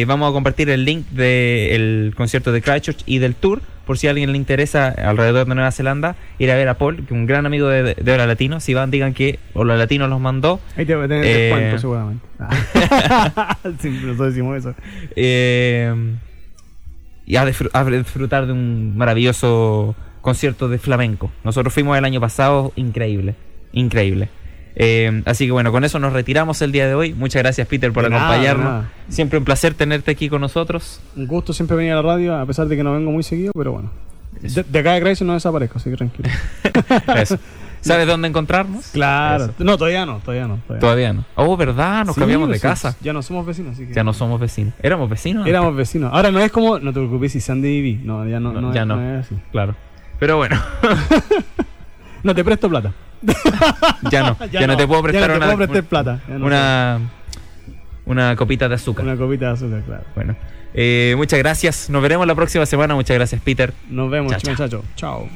[0.07, 4.11] Vamos a compartir el link del concierto de Christchurch y del tour, por si a
[4.11, 7.25] alguien le interesa alrededor de Nueva Zelanda, ir a ver a Paul, que es un
[7.27, 8.61] gran amigo de, de Hola Latino.
[8.61, 10.61] Si van, digan que Hola Latino los mandó.
[10.77, 11.29] Ahí te va a tener Eh.
[11.49, 12.27] descuento seguramente.
[12.39, 13.57] Ah.
[13.81, 14.75] Siempre nosotros decimos eso.
[15.15, 15.95] Eh,
[17.25, 21.31] y a disfrutar de un maravilloso concierto de flamenco.
[21.45, 23.35] Nosotros fuimos el año pasado, increíble,
[23.73, 24.29] increíble.
[24.79, 27.15] Eh, así que bueno, con eso nos retiramos el día de hoy.
[27.15, 28.65] Muchas gracias Peter por nada, acompañarnos.
[28.65, 28.93] nada.
[29.09, 31.01] Siempre un placer tenerte aquí con nosotros.
[31.17, 33.53] Un gusto siempre venir a la radio, a pesar de que no vengo muy seguido,
[33.55, 33.91] pero bueno.
[34.43, 36.29] De, de acá de Grace no desaparezco, así que tranquilo.
[37.17, 37.39] Eso.
[37.81, 38.89] ¿Sabes dónde encontrarnos?
[38.89, 39.45] Claro.
[39.45, 39.55] Eso.
[39.61, 40.57] No, todavía no, todavía no.
[40.67, 41.25] Todavía, Todavía no.
[41.37, 42.05] Oh, ¿verdad?
[42.05, 42.97] Nos Sí, cambiamos de casa.
[43.01, 43.95] Ya no somos vecinos, así que.
[43.95, 44.75] Ya no somos vecinos.
[44.83, 45.47] ¿Éramos vecinos?
[45.47, 46.11] Éramos vecinos.
[46.13, 48.01] Ahora no es como, no te preocupes si Sandy viví.
[48.05, 49.01] No, ya no, No, no, ya es, no.
[49.21, 49.37] es así.
[49.53, 49.75] Claro.
[50.19, 50.61] Pero bueno,
[52.23, 52.93] No, te presto plata.
[54.11, 54.37] Ya no.
[54.51, 54.77] ya, no.
[54.77, 56.21] te puedo prestar ya no te una, puedo prestar plata.
[56.29, 57.01] Ya no una,
[58.05, 59.05] una copita de azúcar.
[59.05, 60.05] una copita de azúcar, claro.
[60.15, 60.37] Bueno,
[60.75, 61.91] eh, muchas gracias.
[61.91, 62.95] Nos veremos la próxima semana.
[62.95, 63.73] Muchas gracias, Peter.
[63.89, 64.85] Nos vemos, Chao, muchachos.
[64.97, 65.29] Chao.